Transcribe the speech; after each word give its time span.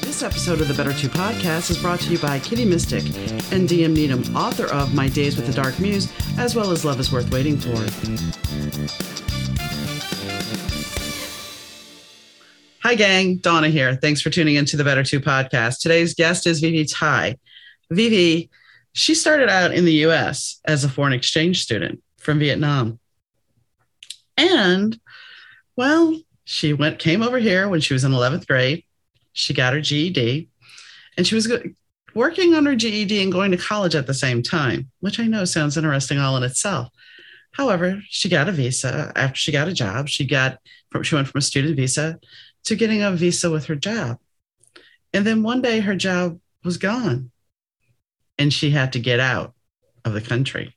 This 0.00 0.22
episode 0.22 0.60
of 0.60 0.66
the 0.66 0.74
Better 0.74 0.92
Two 0.92 1.08
podcast 1.08 1.70
is 1.70 1.78
brought 1.78 2.00
to 2.00 2.10
you 2.10 2.18
by 2.18 2.40
Kitty 2.40 2.64
Mystic 2.64 3.04
and 3.52 3.68
DM 3.68 3.92
Needham, 3.92 4.36
author 4.36 4.66
of 4.66 4.92
My 4.92 5.08
Days 5.08 5.36
with 5.36 5.46
the 5.46 5.52
Dark 5.52 5.78
Muse, 5.78 6.12
as 6.38 6.56
well 6.56 6.72
as 6.72 6.84
Love 6.84 6.98
is 6.98 7.12
Worth 7.12 7.30
Waiting 7.30 7.56
For. 7.56 7.76
Hi, 12.82 12.94
gang. 12.94 13.36
Donna 13.36 13.68
here. 13.68 13.94
Thanks 13.94 14.20
for 14.20 14.30
tuning 14.30 14.56
into 14.56 14.76
the 14.76 14.82
Better 14.82 15.04
Two 15.04 15.20
podcast. 15.20 15.78
Today's 15.80 16.14
guest 16.14 16.46
is 16.46 16.60
Vivi 16.60 16.84
Tai. 16.84 17.36
Vivi, 17.90 18.50
she 18.92 19.14
started 19.14 19.48
out 19.48 19.72
in 19.72 19.84
the 19.84 20.04
US 20.06 20.60
as 20.64 20.82
a 20.82 20.88
foreign 20.88 21.12
exchange 21.12 21.62
student 21.62 22.02
from 22.16 22.38
Vietnam. 22.38 22.98
And, 24.38 24.98
well, 25.76 26.18
she 26.44 26.72
went 26.72 26.98
came 26.98 27.22
over 27.22 27.38
here 27.38 27.68
when 27.68 27.80
she 27.80 27.92
was 27.92 28.04
in 28.04 28.12
11th 28.12 28.46
grade. 28.46 28.84
She 29.32 29.52
got 29.52 29.74
her 29.74 29.80
GED 29.80 30.48
and 31.16 31.26
she 31.26 31.34
was 31.34 31.46
go- 31.46 31.62
working 32.14 32.54
on 32.54 32.64
her 32.64 32.74
GED 32.74 33.22
and 33.22 33.32
going 33.32 33.50
to 33.50 33.56
college 33.56 33.94
at 33.94 34.06
the 34.06 34.14
same 34.14 34.42
time, 34.42 34.90
which 35.00 35.20
I 35.20 35.26
know 35.26 35.44
sounds 35.44 35.76
interesting 35.76 36.18
all 36.18 36.36
in 36.36 36.42
itself. 36.42 36.88
However, 37.52 38.00
she 38.08 38.28
got 38.28 38.48
a 38.48 38.52
visa 38.52 39.12
after 39.16 39.36
she 39.36 39.52
got 39.52 39.68
a 39.68 39.72
job. 39.72 40.08
She 40.08 40.24
got 40.24 40.58
from, 40.90 41.02
she 41.02 41.16
went 41.16 41.28
from 41.28 41.40
a 41.40 41.42
student 41.42 41.76
visa 41.76 42.18
to 42.64 42.76
getting 42.76 43.02
a 43.02 43.10
visa 43.10 43.50
with 43.50 43.66
her 43.66 43.74
job. 43.74 44.18
And 45.12 45.26
then 45.26 45.42
one 45.42 45.60
day 45.60 45.80
her 45.80 45.96
job 45.96 46.38
was 46.64 46.78
gone 46.78 47.30
and 48.38 48.52
she 48.52 48.70
had 48.70 48.92
to 48.92 49.00
get 49.00 49.20
out 49.20 49.54
of 50.04 50.12
the 50.12 50.20
country 50.20 50.76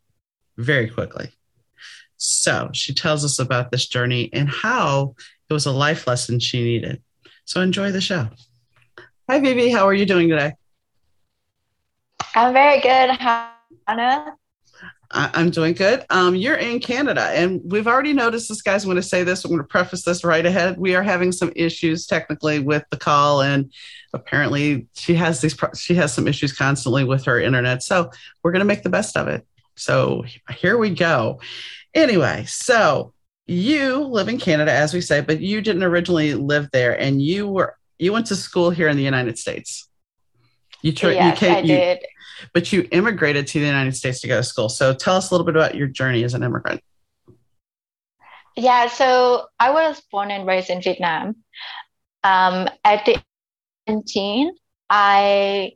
very 0.58 0.90
quickly. 0.90 1.32
So 2.24 2.70
she 2.72 2.94
tells 2.94 3.26
us 3.26 3.40
about 3.40 3.72
this 3.72 3.88
journey 3.88 4.30
and 4.32 4.48
how 4.48 5.16
it 5.50 5.54
was 5.54 5.66
a 5.66 5.72
life 5.72 6.06
lesson 6.06 6.40
she 6.40 6.64
needed. 6.64 7.02
So 7.46 7.62
enjoy 7.62 7.92
the 7.92 8.00
show. 8.00 8.30
Hi, 9.28 9.40
Vivi. 9.40 9.72
How 9.72 9.88
are 9.88 9.94
you 9.94 10.06
doing 10.06 10.30
today? 10.30 10.54
I'm 12.36 12.54
very 12.54 12.80
good. 12.80 13.10
How, 13.10 13.52
Anna? 13.88 14.36
I'm 15.10 15.50
doing 15.50 15.74
good. 15.74 16.06
Um, 16.12 16.36
you're 16.36 16.58
in 16.58 16.80
Canada, 16.80 17.24
and 17.34 17.60
we've 17.66 17.88
already 17.88 18.14
noticed 18.14 18.50
this, 18.50 18.62
guys. 18.62 18.84
I'm 18.84 18.90
going 18.90 18.98
to 18.98 19.04
say 19.04 19.24
this. 19.24 19.44
I'm 19.44 19.50
going 19.50 19.60
to 19.60 19.68
preface 19.68 20.06
this 20.06 20.24
right 20.24 20.46
ahead. 20.46 20.78
We 20.78 20.94
are 20.94 21.04
having 21.04 21.32
some 21.32 21.52
issues 21.56 22.06
technically 22.06 22.60
with 22.60 22.84
the 22.92 22.98
call, 22.98 23.42
and 23.42 23.74
apparently 24.14 24.88
she 24.94 25.16
has 25.16 25.42
these. 25.42 25.58
She 25.76 25.96
has 25.96 26.14
some 26.14 26.28
issues 26.28 26.54
constantly 26.54 27.04
with 27.04 27.26
her 27.26 27.40
internet. 27.40 27.82
So 27.82 28.12
we're 28.44 28.52
going 28.52 28.60
to 28.60 28.66
make 28.66 28.84
the 28.84 28.90
best 28.90 29.18
of 29.18 29.28
it. 29.28 29.46
So 29.76 30.24
here 30.52 30.78
we 30.78 30.92
go. 30.92 31.40
Anyway, 31.94 32.46
so 32.48 33.14
you 33.48 34.00
live 34.00 34.30
in 34.30 34.38
Canada, 34.38 34.72
as 34.72 34.94
we 34.94 35.02
say, 35.02 35.22
but 35.22 35.42
you 35.42 35.62
didn't 35.62 35.84
originally 35.84 36.34
live 36.34 36.70
there, 36.72 37.00
and 37.00 37.22
you 37.22 37.48
were 37.48 37.78
you 38.00 38.14
went 38.14 38.28
to 38.28 38.36
school 38.36 38.70
here 38.70 38.88
in 38.88 38.98
the 38.98 39.04
United 39.04 39.38
States. 39.38 39.88
You, 40.82 40.92
tra- 40.94 41.14
yes, 41.14 41.42
you 41.42 41.48
came, 41.48 41.56
I 41.56 41.60
you, 41.60 41.68
did 41.68 42.00
but 42.54 42.72
you 42.72 42.88
immigrated 42.92 43.48
to 43.48 43.60
the 43.60 43.66
United 43.66 43.96
States 43.96 44.22
to 44.22 44.28
go 44.28 44.38
to 44.38 44.44
school. 44.44 44.70
So 44.70 44.94
tell 44.94 45.16
us 45.16 45.30
a 45.30 45.34
little 45.34 45.46
bit 45.46 45.56
about 45.56 45.76
your 45.76 45.88
journey 45.88 46.24
as 46.24 46.34
an 46.34 46.44
immigrant. 46.44 46.82
Yeah, 48.56 48.88
so 48.88 49.46
I 49.60 49.72
was 49.72 50.02
born 50.12 50.32
and 50.32 50.46
raised 50.46 50.70
in 50.70 50.82
Vietnam. 50.82 51.38
Um, 52.24 52.68
at 52.84 53.06
the 53.06 53.22
17, 53.88 54.54
I 54.90 55.74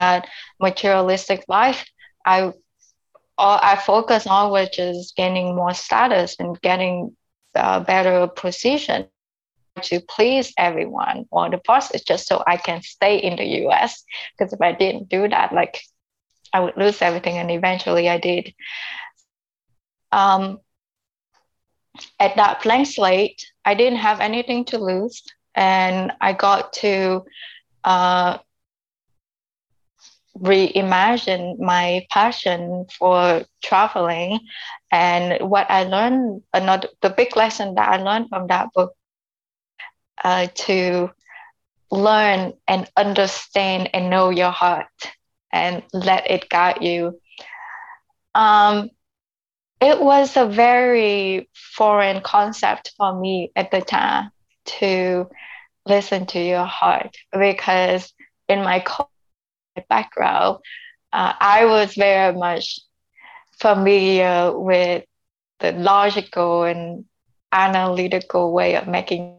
that 0.00 0.28
materialistic 0.60 1.44
life. 1.48 1.86
I 2.26 2.52
all 3.38 3.58
I 3.62 3.76
focus 3.76 4.26
on 4.26 4.52
which 4.52 4.78
is 4.78 5.14
gaining 5.16 5.56
more 5.56 5.72
status 5.72 6.36
and 6.38 6.60
getting 6.60 7.16
a 7.54 7.80
better 7.80 8.26
position 8.26 9.06
to 9.78 10.00
please 10.00 10.52
everyone 10.58 11.26
or 11.30 11.50
the 11.50 11.60
bosses 11.66 12.02
just 12.02 12.26
so 12.26 12.42
I 12.46 12.56
can 12.56 12.82
stay 12.82 13.18
in 13.18 13.36
the 13.36 13.44
US. 13.66 14.04
Because 14.36 14.52
if 14.52 14.60
I 14.60 14.72
didn't 14.72 15.08
do 15.08 15.28
that, 15.28 15.52
like 15.52 15.80
I 16.52 16.60
would 16.60 16.76
lose 16.76 17.02
everything. 17.02 17.38
And 17.38 17.50
eventually 17.50 18.08
I 18.08 18.18
did. 18.18 18.54
Um, 20.12 20.60
at 22.18 22.36
that 22.36 22.62
blank 22.62 22.86
slate, 22.86 23.44
I 23.64 23.74
didn't 23.74 23.98
have 23.98 24.20
anything 24.20 24.64
to 24.66 24.78
lose. 24.78 25.22
And 25.54 26.12
I 26.20 26.32
got 26.32 26.72
to 26.74 27.24
uh, 27.84 28.38
reimagine 30.38 31.58
my 31.58 32.06
passion 32.10 32.86
for 32.98 33.42
traveling. 33.62 34.40
And 34.90 35.48
what 35.48 35.70
I 35.70 35.84
learned, 35.84 36.42
another 36.54 36.88
the 37.02 37.10
big 37.10 37.36
lesson 37.36 37.74
that 37.74 37.88
I 37.88 37.96
learned 37.96 38.28
from 38.28 38.46
that 38.48 38.72
book 38.74 38.94
uh, 40.24 40.46
to 40.54 41.10
learn 41.90 42.52
and 42.66 42.88
understand 42.96 43.90
and 43.94 44.10
know 44.10 44.30
your 44.30 44.50
heart 44.50 44.86
and 45.52 45.82
let 45.92 46.30
it 46.30 46.48
guide 46.48 46.82
you. 46.82 47.20
Um, 48.34 48.90
it 49.80 50.00
was 50.00 50.36
a 50.36 50.46
very 50.46 51.48
foreign 51.54 52.20
concept 52.20 52.92
for 52.96 53.18
me 53.18 53.50
at 53.56 53.70
the 53.70 53.80
time 53.80 54.30
to 54.66 55.28
listen 55.86 56.26
to 56.26 56.40
your 56.40 56.64
heart 56.64 57.16
because 57.32 58.12
in 58.48 58.62
my 58.62 58.84
background, 59.88 60.58
uh, 61.12 61.32
I 61.40 61.64
was 61.66 61.94
very 61.94 62.34
much 62.36 62.80
familiar 63.60 64.52
with 64.58 65.04
the 65.60 65.72
logical 65.72 66.64
and 66.64 67.04
analytical 67.52 68.52
way 68.52 68.76
of 68.76 68.88
making 68.88 69.37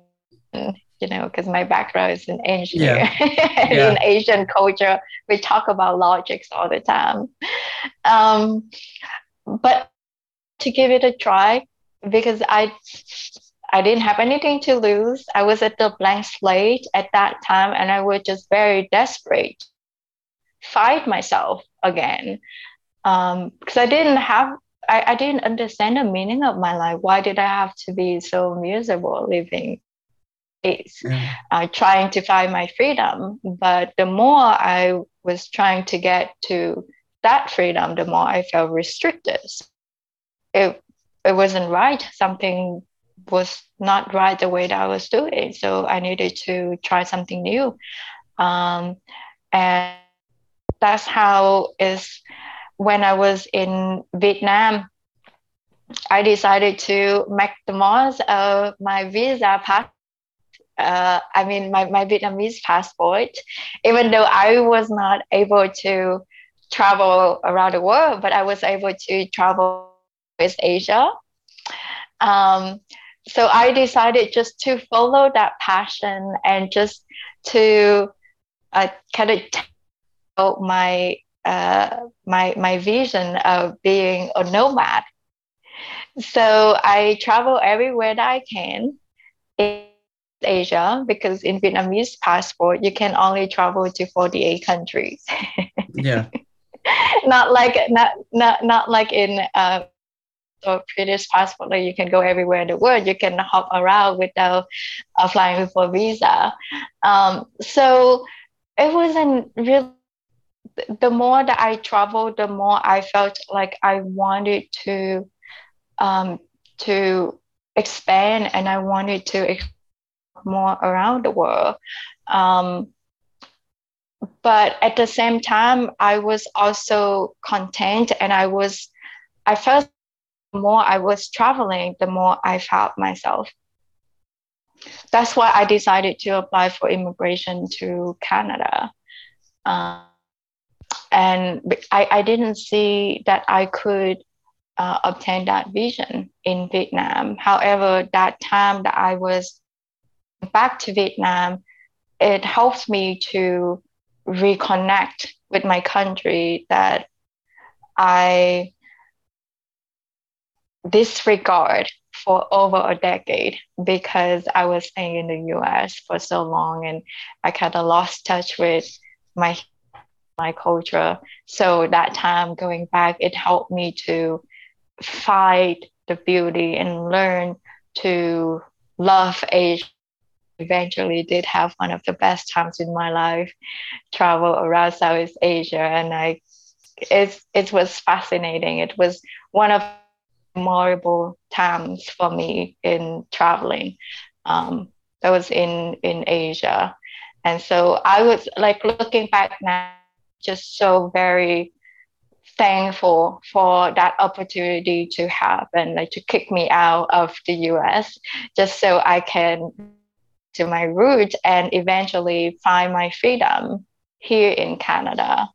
you 0.54 1.08
know, 1.08 1.24
because 1.24 1.48
my 1.48 1.64
background 1.64 2.14
is 2.14 2.28
an 2.28 2.42
engineer. 2.46 3.10
Yeah. 3.20 3.70
yeah. 3.72 3.92
in 3.92 3.98
Asian 4.02 4.46
culture, 4.46 5.00
we 5.28 5.38
talk 5.38 5.68
about 5.68 5.98
logics 5.98 6.50
all 6.52 6.70
the 6.70 6.80
time. 6.80 7.30
Um, 8.06 8.70
but 9.46 9.90
to 10.60 10.72
give 10.72 10.92
it 10.92 11.04
a 11.04 11.14
try, 11.14 11.66
because 12.10 12.42
I 12.48 12.74
I 13.72 13.82
didn't 13.82 14.02
have 14.02 14.20
anything 14.20 14.60
to 14.62 14.76
lose. 14.76 15.26
I 15.36 15.44
was 15.44 15.62
at 15.62 15.78
the 15.78 15.96
blank 16.00 16.26
slate 16.26 16.88
at 16.94 17.10
that 17.14 17.38
time, 17.46 17.74
and 17.78 17.92
I 17.92 18.02
was 18.02 18.22
just 18.26 18.50
very 18.50 18.88
desperate, 18.92 19.64
fight 20.62 21.08
myself 21.08 21.64
again, 21.84 22.40
um, 23.06 23.52
because 23.60 23.78
I 23.78 23.86
didn't 23.86 24.18
have. 24.18 24.58
I, 24.88 25.04
I 25.08 25.16
didn't 25.16 25.44
understand 25.44 25.98
the 25.98 26.04
meaning 26.04 26.44
of 26.44 26.58
my 26.58 26.76
life. 26.76 26.98
Why 27.02 27.22
did 27.22 27.38
I 27.38 27.46
have 27.46 27.76
to 27.86 27.94
be 27.94 28.20
so 28.20 28.56
miserable 28.56 29.28
living 29.30 29.80
yeah. 30.64 31.34
uh, 31.52 31.68
trying 31.68 32.12
to 32.12 32.22
find 32.22 32.52
my 32.52 32.68
freedom. 32.78 33.40
But 33.44 33.94
the 33.98 34.06
more 34.06 34.38
I 34.40 35.00
was 35.24 35.50
trying 35.50 35.86
to 35.86 35.98
get 35.98 36.32
to 36.48 36.86
that 37.24 37.50
freedom, 37.50 37.96
the 37.96 38.06
more 38.06 38.28
I 38.28 38.44
felt 38.44 38.72
restricted. 38.72 39.40
It, 40.54 40.82
it 41.26 41.36
wasn't 41.36 41.72
right. 41.72 42.04
Something 42.14 42.82
was 43.30 43.62
not 43.80 44.14
right 44.14 44.40
the 44.40 44.50
way 44.50 44.68
that 44.68 44.82
I 44.82 44.88
was 44.88 45.10
doing. 45.10 45.54
So 45.54 45.86
I 45.86 46.00
needed 46.00 46.36
to 46.46 46.78
try 46.84 47.04
something 47.04 47.44
new. 47.44 47.78
Um, 48.38 48.98
and 49.52 49.98
that's 50.80 51.06
how 51.06 51.74
is 51.80 52.22
when 52.78 53.04
I 53.04 53.14
was 53.14 53.48
in 53.52 54.04
Vietnam, 54.16 54.90
I 56.10 56.22
decided 56.22 56.80
to 56.80 57.26
make 57.30 57.52
the 57.68 57.74
most 57.74 58.22
of 58.22 58.76
my 58.80 59.10
visa 59.10 59.60
pass 59.64 59.90
uh, 60.80 61.20
I 61.36 61.44
mean, 61.46 61.72
my, 61.72 61.90
my 61.90 62.06
Vietnamese 62.06 62.62
passport, 62.64 63.30
even 63.84 64.12
though 64.12 64.24
I 64.24 64.60
was 64.62 64.90
not 64.90 65.22
able 65.32 65.70
to 65.82 66.22
travel 66.72 67.40
around 67.44 67.74
the 67.74 67.82
world, 67.82 68.22
but 68.22 68.32
I 68.34 68.44
was 68.44 68.64
able 68.64 68.94
to 68.94 69.28
travel 69.30 69.94
with 70.40 70.56
Asia. 70.62 71.10
Um, 72.22 72.80
so 73.28 73.48
I 73.48 73.72
decided 73.72 74.32
just 74.32 74.60
to 74.62 74.80
follow 74.88 75.30
that 75.34 75.54
passion 75.60 76.34
and 76.46 76.72
just 76.72 77.04
to 77.48 78.10
uh, 78.74 78.88
kind 79.16 79.32
of 79.32 79.40
tell 80.38 80.60
my 80.62 81.18
uh, 81.46 81.98
my 82.26 82.54
my 82.58 82.78
vision 82.78 83.38
of 83.38 83.82
being 83.82 84.32
a 84.36 84.44
nomad. 84.50 85.04
So 86.20 86.76
I 86.84 87.18
travel 87.22 87.60
everywhere 87.62 88.16
that 88.16 88.30
I 88.30 88.44
can. 88.52 88.98
Asia 90.44 91.04
because 91.08 91.44
in 91.44 91.60
Vietnamese 91.60 92.20
passport 92.20 92.84
you 92.84 92.92
can 92.94 93.16
only 93.16 93.48
travel 93.48 93.90
to 93.92 94.06
48 94.08 94.66
countries. 94.66 95.26
yeah. 95.94 96.26
not 97.26 97.52
like 97.52 97.78
not 97.90 98.12
not 98.32 98.64
not 98.64 98.90
like 98.90 99.12
in 99.14 99.42
uh 99.54 99.84
or 100.66 100.84
British 100.96 101.28
passport 101.30 101.70
like 101.70 101.84
you 101.84 101.96
can 101.96 102.10
go 102.10 102.20
everywhere 102.20 102.62
in 102.62 102.68
the 102.68 102.78
world. 102.78 103.08
You 103.08 103.16
can 103.16 103.38
hop 103.38 103.70
around 103.72 104.18
without 104.18 104.66
applying 105.18 105.68
for 105.68 105.90
visa. 105.90 106.54
Um, 107.04 107.46
so 107.62 108.26
it 108.78 108.94
wasn't 108.94 109.52
really 109.56 109.90
the 111.02 111.10
more 111.10 111.44
that 111.44 111.60
I 111.60 111.76
traveled, 111.76 112.38
the 112.38 112.48
more 112.48 112.80
I 112.84 113.02
felt 113.02 113.38
like 113.50 113.78
I 113.84 114.02
wanted 114.02 114.66
to 114.84 115.30
um, 115.98 116.40
to 116.80 117.40
expand 117.76 118.50
and 118.54 118.68
I 118.68 118.80
wanted 118.80 119.26
to 119.28 119.50
more 120.46 120.74
around 120.82 121.26
the 121.26 121.32
world. 121.32 121.76
Um, 122.28 122.90
but 124.42 124.76
at 124.82 124.96
the 124.96 125.08
same 125.08 125.40
time, 125.40 125.92
I 126.00 126.20
was 126.20 126.48
also 126.56 127.36
content 127.46 128.12
and 128.20 128.34
I 128.34 128.48
was, 128.48 128.90
I 129.46 129.56
felt 129.56 129.90
more 130.54 130.84
I 130.84 130.98
was 130.98 131.30
traveling, 131.30 131.96
the 132.00 132.08
more 132.08 132.38
I 132.44 132.60
felt 132.60 132.94
myself. 132.98 133.50
That's 135.12 135.36
why 135.36 135.52
I 135.54 135.66
decided 135.66 136.20
to 136.20 136.38
apply 136.38 136.70
for 136.70 136.90
immigration 136.90 137.68
to 137.80 138.18
Canada. 138.22 138.92
Uh, 139.66 140.04
and 141.12 141.62
I, 141.92 142.08
I 142.10 142.22
didn't 142.22 142.56
see 142.56 143.24
that 143.26 143.44
I 143.48 143.66
could 143.66 144.18
uh, 144.78 145.00
obtain 145.04 145.46
that 145.46 145.72
vision 145.72 146.30
in 146.46 146.70
Vietnam. 146.72 147.36
However, 147.38 148.08
that 148.14 148.40
time 148.40 148.84
that 148.84 148.98
I 148.98 149.16
was 149.16 149.60
back 150.54 150.80
to 150.80 150.94
Vietnam, 150.94 151.64
it 152.20 152.44
helped 152.44 152.90
me 152.90 153.20
to 153.32 153.82
reconnect 154.28 155.28
with 155.50 155.64
my 155.66 155.82
country 155.82 156.66
that 156.70 157.08
I 157.98 158.74
disregard 160.88 161.92
for 162.14 162.46
over 162.54 162.78
a 162.78 162.96
decade 162.96 163.58
because 163.84 164.44
I 164.54 164.66
was 164.66 164.88
staying 164.88 165.16
in 165.16 165.28
the 165.28 165.56
US 165.58 166.00
for 166.00 166.20
so 166.20 166.44
long 166.44 166.86
and 166.86 167.02
I 167.44 167.52
kind 167.52 167.76
of 167.76 167.86
lost 167.86 168.26
touch 168.26 168.58
with 168.58 168.86
my 169.36 169.58
my 170.38 170.54
culture. 170.54 171.20
So 171.46 171.88
that 171.88 172.14
time 172.14 172.56
going 172.56 172.86
back, 172.86 173.18
it 173.20 173.36
helped 173.36 173.72
me 173.72 173.92
to 174.06 174.42
find 175.04 175.76
the 176.08 176.16
beauty 176.16 176.78
and 176.78 177.10
learn 177.10 177.56
to 177.96 178.62
love 178.98 179.44
Asia. 179.52 179.86
Eventually, 180.60 181.24
did 181.24 181.46
have 181.46 181.74
one 181.78 181.92
of 181.92 182.02
the 182.06 182.14
best 182.14 182.52
times 182.54 182.80
in 182.80 182.94
my 182.94 183.12
life, 183.12 183.52
travel 184.14 184.54
around 184.56 184.94
Southeast 184.94 185.38
Asia, 185.42 185.80
and 185.80 186.14
I, 186.14 186.42
it 187.12 187.40
it 187.54 187.72
was 187.74 188.00
fascinating. 188.00 188.80
It 188.80 188.98
was 188.98 189.22
one 189.52 189.72
of 189.72 189.82
the 189.82 190.60
memorable 190.60 191.38
times 191.52 192.04
for 192.10 192.30
me 192.30 192.78
in 192.84 193.26
traveling. 193.32 193.98
Um, 194.46 194.90
that 195.22 195.32
was 195.32 195.52
in 195.52 195.96
in 196.04 196.24
Asia, 196.28 196.96
and 197.46 197.62
so 197.62 198.00
I 198.06 198.24
was 198.24 198.48
like 198.58 198.84
looking 198.84 199.28
back 199.28 199.58
now, 199.62 199.92
just 200.42 200.78
so 200.78 201.12
very 201.14 201.74
thankful 202.58 203.42
for 203.52 203.94
that 203.96 204.16
opportunity 204.20 205.08
to 205.14 205.28
have 205.28 205.68
and 205.74 205.96
like 205.96 206.10
to 206.12 206.22
kick 206.22 206.52
me 206.52 206.70
out 206.70 207.08
of 207.12 207.36
the 207.48 207.54
US 207.72 208.18
just 208.56 208.80
so 208.80 209.02
I 209.06 209.22
can 209.22 209.72
to 210.56 210.68
my 210.68 210.84
roots 210.84 211.36
and 211.44 211.74
eventually 211.74 212.60
find 212.64 212.94
my 212.94 213.12
freedom 213.12 213.86
here 214.20 214.52
in 214.52 214.78
Canada. 214.78 215.50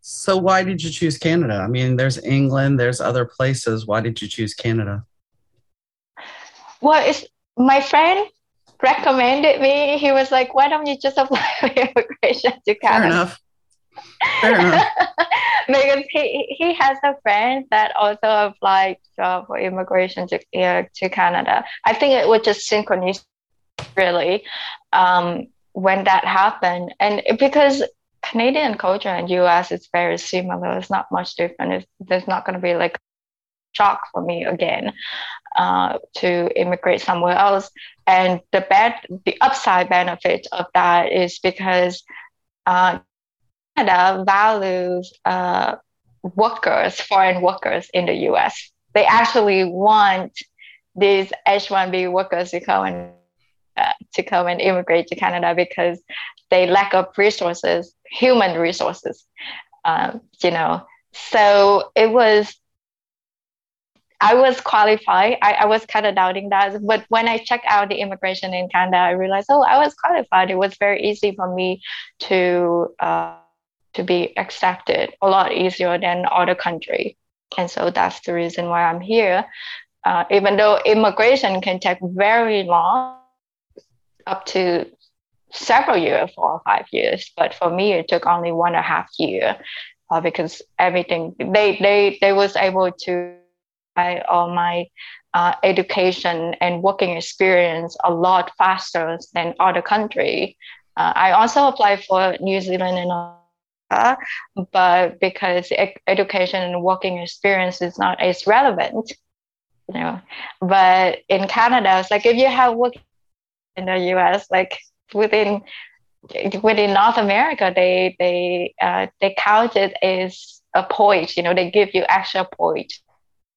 So 0.00 0.36
why 0.36 0.64
did 0.64 0.82
you 0.82 0.90
choose 0.90 1.16
Canada? 1.16 1.54
I 1.54 1.66
mean, 1.66 1.96
there's 1.96 2.22
England, 2.22 2.78
there's 2.78 3.00
other 3.00 3.24
places. 3.24 3.86
Why 3.86 4.00
did 4.00 4.20
you 4.20 4.28
choose 4.28 4.52
Canada? 4.54 5.04
Well, 6.80 7.02
it's 7.08 7.24
my 7.56 7.80
friend 7.80 8.28
recommended 8.82 9.62
me. 9.62 9.96
He 9.96 10.12
was 10.12 10.30
like, 10.30 10.54
"Why 10.54 10.68
don't 10.68 10.86
you 10.86 10.98
just 10.98 11.16
apply 11.16 11.48
for 11.58 11.66
immigration 11.84 12.52
to 12.66 12.74
Canada?" 12.74 13.00
Fair 13.00 13.06
enough. 13.06 13.40
Fair 14.40 14.60
enough. 14.60 14.88
because 15.66 16.04
he 16.10 16.54
he 16.58 16.74
has 16.74 16.98
a 17.02 17.14
friend 17.22 17.64
that 17.70 17.94
also 17.96 18.50
applied 18.50 18.98
for 19.16 19.58
immigration 19.58 20.28
to 20.28 20.38
uh, 20.60 20.82
to 20.96 21.08
Canada. 21.08 21.64
I 21.84 21.94
think 21.94 22.12
it 22.14 22.28
was 22.28 22.42
just 22.42 22.66
synchronous, 22.66 23.24
really, 23.96 24.44
um, 24.92 25.46
when 25.72 26.04
that 26.04 26.24
happened, 26.24 26.94
and 27.00 27.22
because 27.38 27.82
Canadian 28.22 28.76
culture 28.76 29.08
and 29.08 29.28
U.S. 29.30 29.70
is 29.70 29.88
very 29.92 30.18
similar. 30.18 30.78
It's 30.78 30.90
not 30.90 31.06
much 31.12 31.36
different. 31.36 31.72
It's, 31.72 31.86
there's 32.00 32.26
not 32.26 32.46
going 32.46 32.54
to 32.54 32.62
be 32.62 32.74
like 32.74 32.98
shock 33.72 34.02
for 34.12 34.22
me 34.22 34.44
again 34.44 34.92
uh, 35.56 35.98
to 36.16 36.50
immigrate 36.58 37.00
somewhere 37.00 37.36
else. 37.36 37.70
And 38.06 38.40
the 38.52 38.62
bad, 38.68 38.94
the 39.24 39.36
upside 39.40 39.88
benefit 39.88 40.46
of 40.52 40.66
that 40.74 41.12
is 41.12 41.38
because 41.38 42.02
uh, 42.66 43.00
Canada 43.76 44.24
values 44.24 45.12
uh, 45.24 45.76
workers, 46.22 47.00
foreign 47.00 47.42
workers 47.42 47.90
in 47.92 48.06
the 48.06 48.14
US. 48.30 48.70
They 48.94 49.04
actually 49.04 49.64
want 49.64 50.32
these 50.96 51.32
H-1B 51.46 52.10
workers 52.10 52.52
to 52.52 52.60
come 52.60 52.86
and 52.86 53.10
to 54.14 54.22
come 54.22 54.46
and 54.46 54.60
immigrate 54.60 55.08
to 55.08 55.16
Canada 55.16 55.54
because 55.54 56.00
they 56.50 56.66
lack 56.66 56.94
of 56.94 57.06
resources, 57.16 57.94
human 58.10 58.58
resources. 58.58 59.24
Um, 59.84 60.20
you 60.42 60.50
know, 60.50 60.86
so 61.12 61.90
it 61.94 62.10
was. 62.10 62.54
I 64.20 64.34
was 64.34 64.58
qualified. 64.60 65.36
I, 65.42 65.52
I 65.52 65.64
was 65.66 65.84
kind 65.84 66.06
of 66.06 66.14
doubting 66.14 66.48
that, 66.48 66.78
but 66.86 67.04
when 67.08 67.28
I 67.28 67.38
checked 67.38 67.66
out 67.68 67.90
the 67.90 67.96
immigration 67.96 68.54
in 68.54 68.68
Canada, 68.70 68.96
I 68.96 69.10
realized, 69.10 69.48
oh, 69.50 69.62
I 69.62 69.76
was 69.78 69.92
qualified. 69.94 70.50
It 70.50 70.56
was 70.56 70.76
very 70.78 71.02
easy 71.02 71.34
for 71.34 71.54
me 71.54 71.82
to. 72.20 72.94
Uh, 73.00 73.36
to 73.94 74.02
be 74.02 74.36
accepted 74.36 75.14
a 75.22 75.28
lot 75.28 75.52
easier 75.52 75.98
than 75.98 76.26
other 76.30 76.54
country. 76.54 77.16
And 77.56 77.70
so 77.70 77.90
that's 77.90 78.20
the 78.20 78.34
reason 78.34 78.68
why 78.68 78.84
I'm 78.84 79.00
here. 79.00 79.44
Uh, 80.04 80.24
even 80.30 80.56
though 80.56 80.80
immigration 80.84 81.60
can 81.60 81.80
take 81.80 81.98
very 82.02 82.64
long, 82.64 83.20
up 84.26 84.46
to 84.46 84.86
several 85.52 85.96
years, 85.96 86.30
four 86.34 86.52
or 86.52 86.60
five 86.64 86.86
years, 86.92 87.32
but 87.36 87.54
for 87.54 87.70
me 87.70 87.92
it 87.92 88.08
took 88.08 88.26
only 88.26 88.52
one 88.52 88.74
and 88.74 88.80
a 88.80 88.82
half 88.82 89.08
year 89.18 89.56
uh, 90.10 90.20
because 90.20 90.62
everything 90.78 91.34
they 91.38 91.76
they 91.80 92.18
they 92.20 92.32
was 92.32 92.56
able 92.56 92.90
to 92.92 93.34
buy 93.34 93.62
all 93.62 94.48
my 94.54 94.86
uh, 95.34 95.54
education 95.62 96.54
and 96.60 96.82
working 96.82 97.16
experience 97.16 97.96
a 98.04 98.12
lot 98.12 98.50
faster 98.58 99.18
than 99.34 99.54
other 99.60 99.82
country. 99.82 100.56
Uh, 100.96 101.12
I 101.14 101.32
also 101.32 101.66
applied 101.68 102.04
for 102.04 102.36
New 102.40 102.60
Zealand 102.60 102.98
and 102.98 103.12
but 104.72 105.20
because 105.20 105.72
education 106.06 106.62
and 106.62 106.82
working 106.82 107.18
experience 107.18 107.80
is 107.82 107.98
not 107.98 108.20
as 108.20 108.46
relevant, 108.46 109.12
you 109.88 109.94
know. 110.00 110.20
But 110.60 111.18
in 111.28 111.46
Canada, 111.48 111.98
it's 112.00 112.10
like 112.10 112.26
if 112.26 112.36
you 112.36 112.46
have 112.48 112.74
work 112.74 112.94
in 113.76 113.86
the 113.86 113.98
U.S., 114.14 114.46
like 114.50 114.78
within 115.12 115.62
within 116.62 116.94
North 116.94 117.18
America, 117.18 117.72
they 117.74 118.16
they 118.18 118.74
uh, 118.80 119.06
they 119.20 119.34
count 119.38 119.76
it 119.76 119.94
as 120.02 120.62
a 120.74 120.82
point. 120.82 121.36
You 121.36 121.42
know, 121.42 121.54
they 121.54 121.70
give 121.70 121.94
you 121.94 122.04
extra 122.08 122.44
point. 122.44 122.92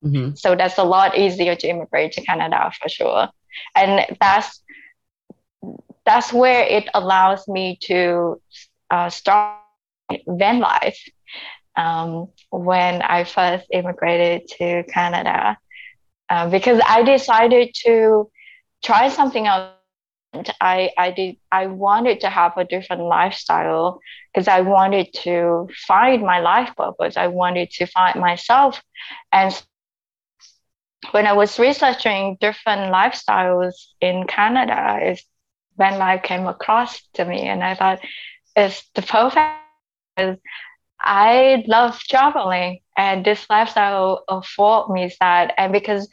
Mm-hmm. 0.04 0.36
So 0.36 0.56
that's 0.56 0.78
a 0.78 0.84
lot 0.84 1.18
easier 1.18 1.56
to 1.56 1.68
immigrate 1.68 2.14
to 2.14 2.22
Canada 2.22 2.72
for 2.82 2.90
sure, 2.90 3.30
and 3.76 4.06
that's 4.20 4.62
that's 6.06 6.32
where 6.32 6.64
it 6.64 6.88
allows 6.94 7.48
me 7.48 7.78
to 7.84 8.42
uh, 8.90 9.10
start 9.10 9.62
van 10.28 10.60
life 10.60 11.00
um, 11.76 12.28
when 12.50 13.02
I 13.02 13.24
first 13.24 13.66
immigrated 13.72 14.48
to 14.58 14.84
Canada 14.84 15.58
uh, 16.30 16.50
because 16.50 16.82
I 16.86 17.04
decided 17.04 17.74
to 17.86 18.30
try 18.84 19.10
something 19.10 19.48
else. 19.48 19.74
I, 20.34 20.92
I 20.98 21.12
did 21.12 21.36
I 21.52 21.68
wanted 21.68 22.22
to 22.22 22.30
have 22.30 22.58
a 22.58 22.64
different 22.64 23.02
lifestyle 23.04 24.00
because 24.34 24.48
I 24.48 24.62
wanted 24.62 25.14
to 25.24 25.68
find 25.88 26.22
my 26.24 26.40
life 26.40 26.76
purpose. 26.76 27.18
I 27.18 27.28
wanted 27.28 27.72
to 27.72 27.86
find 27.88 28.20
myself. 28.20 28.82
And 29.32 29.54
when 31.12 31.28
I 31.28 31.34
was 31.34 31.60
researching 31.60 32.38
different 32.40 32.92
lifestyles 32.94 33.74
in 34.02 34.26
Canada, 34.28 35.00
is 35.12 35.24
when 35.76 35.98
life 35.98 36.24
came 36.24 36.48
across 36.48 37.02
to 37.14 37.26
me 37.26 37.42
and 37.44 37.64
I 37.64 37.76
thought 37.76 38.00
it's 38.56 38.84
the 38.96 39.02
perfect 39.02 39.60
I 41.02 41.64
love 41.68 42.00
traveling 42.00 42.80
and 42.98 43.24
this 43.26 43.50
lifestyle 43.50 44.24
afford 44.28 44.90
me 44.90 45.12
that. 45.20 45.54
And 45.58 45.72
because 45.72 46.08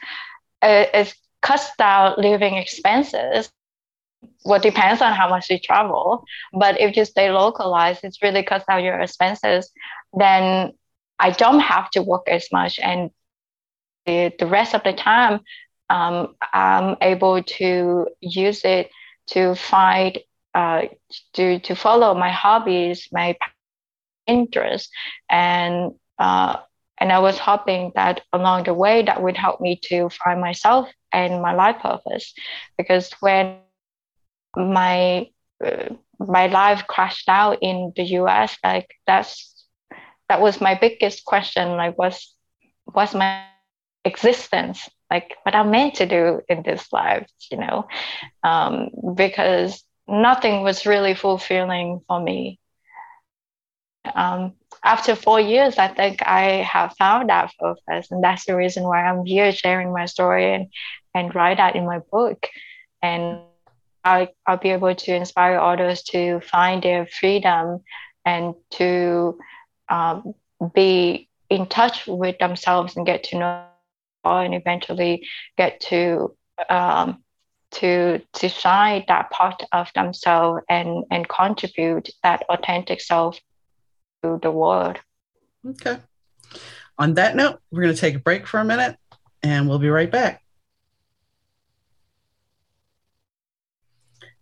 it, 0.63 0.91
it 0.93 1.15
cuts 1.43 1.75
down 1.77 2.15
living 2.19 2.57
expenses, 2.57 3.51
well, 4.45 4.61
depends 4.61 5.01
on 5.03 5.13
how 5.13 5.29
much 5.29 5.51
you 5.51 5.59
travel. 5.59 6.25
But 6.53 6.81
if 6.81 6.97
you 6.97 7.05
stay 7.05 7.31
localized, 7.31 8.05
it 8.05 8.17
really 8.23 8.43
cuts 8.43 8.65
down 8.67 8.85
your 8.85 9.01
expenses. 9.01 9.71
Then 10.13 10.73
I 11.19 11.31
don't 11.31 11.61
have 11.61 11.91
to 11.91 12.03
work 12.03 12.29
as 12.29 12.49
much. 12.53 12.79
And 12.81 13.11
the, 14.07 14.33
the 14.39 14.47
rest 14.47 14.75
of 14.75 14.83
the 14.85 14.93
time, 14.93 15.41
um, 15.91 16.35
I'm 16.53 16.97
able 17.01 17.43
to 17.43 18.07
use 18.21 18.65
it 18.65 18.91
to 19.29 19.55
find, 19.55 20.19
uh, 20.55 20.83
to, 21.35 21.59
to 21.61 21.75
follow 21.75 22.15
my 22.15 22.31
hobbies, 22.31 23.09
my 23.13 23.37
interest 24.27 24.91
and 25.31 25.93
uh, 26.19 26.57
and 26.99 27.13
I 27.13 27.19
was 27.19 27.39
hoping 27.39 27.93
that 27.95 28.21
along 28.33 28.65
the 28.65 28.75
way 28.75 29.03
that 29.03 29.23
would 29.23 29.37
help 29.37 29.61
me 29.61 29.79
to 29.85 30.09
find 30.11 30.41
myself 30.41 30.89
and 31.13 31.43
my 31.43 31.55
life 31.55 31.79
purpose 31.81 32.35
because 32.77 33.11
when 33.21 33.59
my 34.57 35.27
uh, 35.65 35.89
my 36.19 36.47
life 36.47 36.87
crashed 36.87 37.29
out 37.29 37.59
in 37.63 37.93
the 37.97 38.05
us 38.05 38.57
like 38.65 38.89
that's 39.07 39.67
that 40.29 40.41
was 40.41 40.61
my 40.61 40.75
biggest 40.75 41.25
question 41.25 41.77
like 41.77 41.99
what's 41.99 42.35
was 42.95 43.15
my 43.15 43.43
existence 44.05 44.89
like 45.11 45.37
what 45.43 45.55
i'm 45.55 45.71
meant 45.71 45.95
to 45.95 46.07
do 46.07 46.41
in 46.49 46.63
this 46.63 46.93
life 46.93 47.27
you 47.51 47.59
know? 47.59 47.87
Um, 48.43 48.89
because 49.15 49.83
nothing 50.09 50.63
was 50.63 50.87
really 50.87 51.15
fulfilling 51.15 52.01
for 52.07 52.21
me. 52.21 52.59
Um, 54.15 54.53
after 54.85 55.15
four 55.15 55.41
years, 55.41 55.79
I 55.79 55.89
think 55.89 56.23
I 56.27 56.63
have 56.63 56.95
found 56.99 57.31
that 57.31 57.53
focus, 57.59 58.11
and 58.11 58.23
that's 58.23 58.45
the 58.45 58.57
reason 58.57 58.85
why 58.85 59.03
I'm 59.05 59.25
here 59.25 59.53
sharing 59.53 59.93
my 59.93 60.07
story 60.07 60.55
and 60.55 60.67
and 61.15 61.35
write 61.35 61.57
that 61.59 61.77
in 61.77 61.87
my 61.87 62.01
book, 62.11 62.47
and 63.03 63.41
I, 64.05 64.29
I'll 64.47 64.59
be 64.59 64.71
able 64.71 64.95
to 64.95 65.15
inspire 65.15 65.59
others 65.59 66.03
to 66.05 66.41
find 66.41 66.83
their 66.83 67.07
freedom 67.07 67.81
and 68.25 68.55
to 68.73 69.39
um, 69.89 70.35
be 70.75 71.29
in 71.51 71.67
touch 71.67 72.07
with 72.07 72.39
themselves 72.39 72.97
and 72.97 73.07
get 73.07 73.25
to 73.25 73.39
know 73.39 73.65
and 74.25 74.55
eventually 74.55 75.27
get 75.57 75.81
to 75.81 76.35
um, 76.69 77.23
to 77.73 78.21
to 78.35 78.49
shine 78.49 79.05
that 79.09 79.31
part 79.31 79.63
of 79.73 79.91
themselves 79.95 80.63
and 80.69 81.05
and 81.11 81.29
contribute 81.29 82.09
that 82.23 82.43
authentic 82.49 83.01
self 83.01 83.39
to 84.23 84.39
the 84.43 84.51
world. 84.51 84.99
Okay. 85.67 85.99
On 86.99 87.15
that 87.15 87.35
note, 87.35 87.59
we're 87.71 87.83
going 87.83 87.95
to 87.95 88.01
take 88.01 88.15
a 88.15 88.21
break 88.21 88.47
for 88.47 88.61
a 88.61 88.65
minute 88.65 88.97
and 89.43 89.69
we'll 89.69 89.81
be 89.81 89.89
right 89.89 90.11
back. 90.11 90.44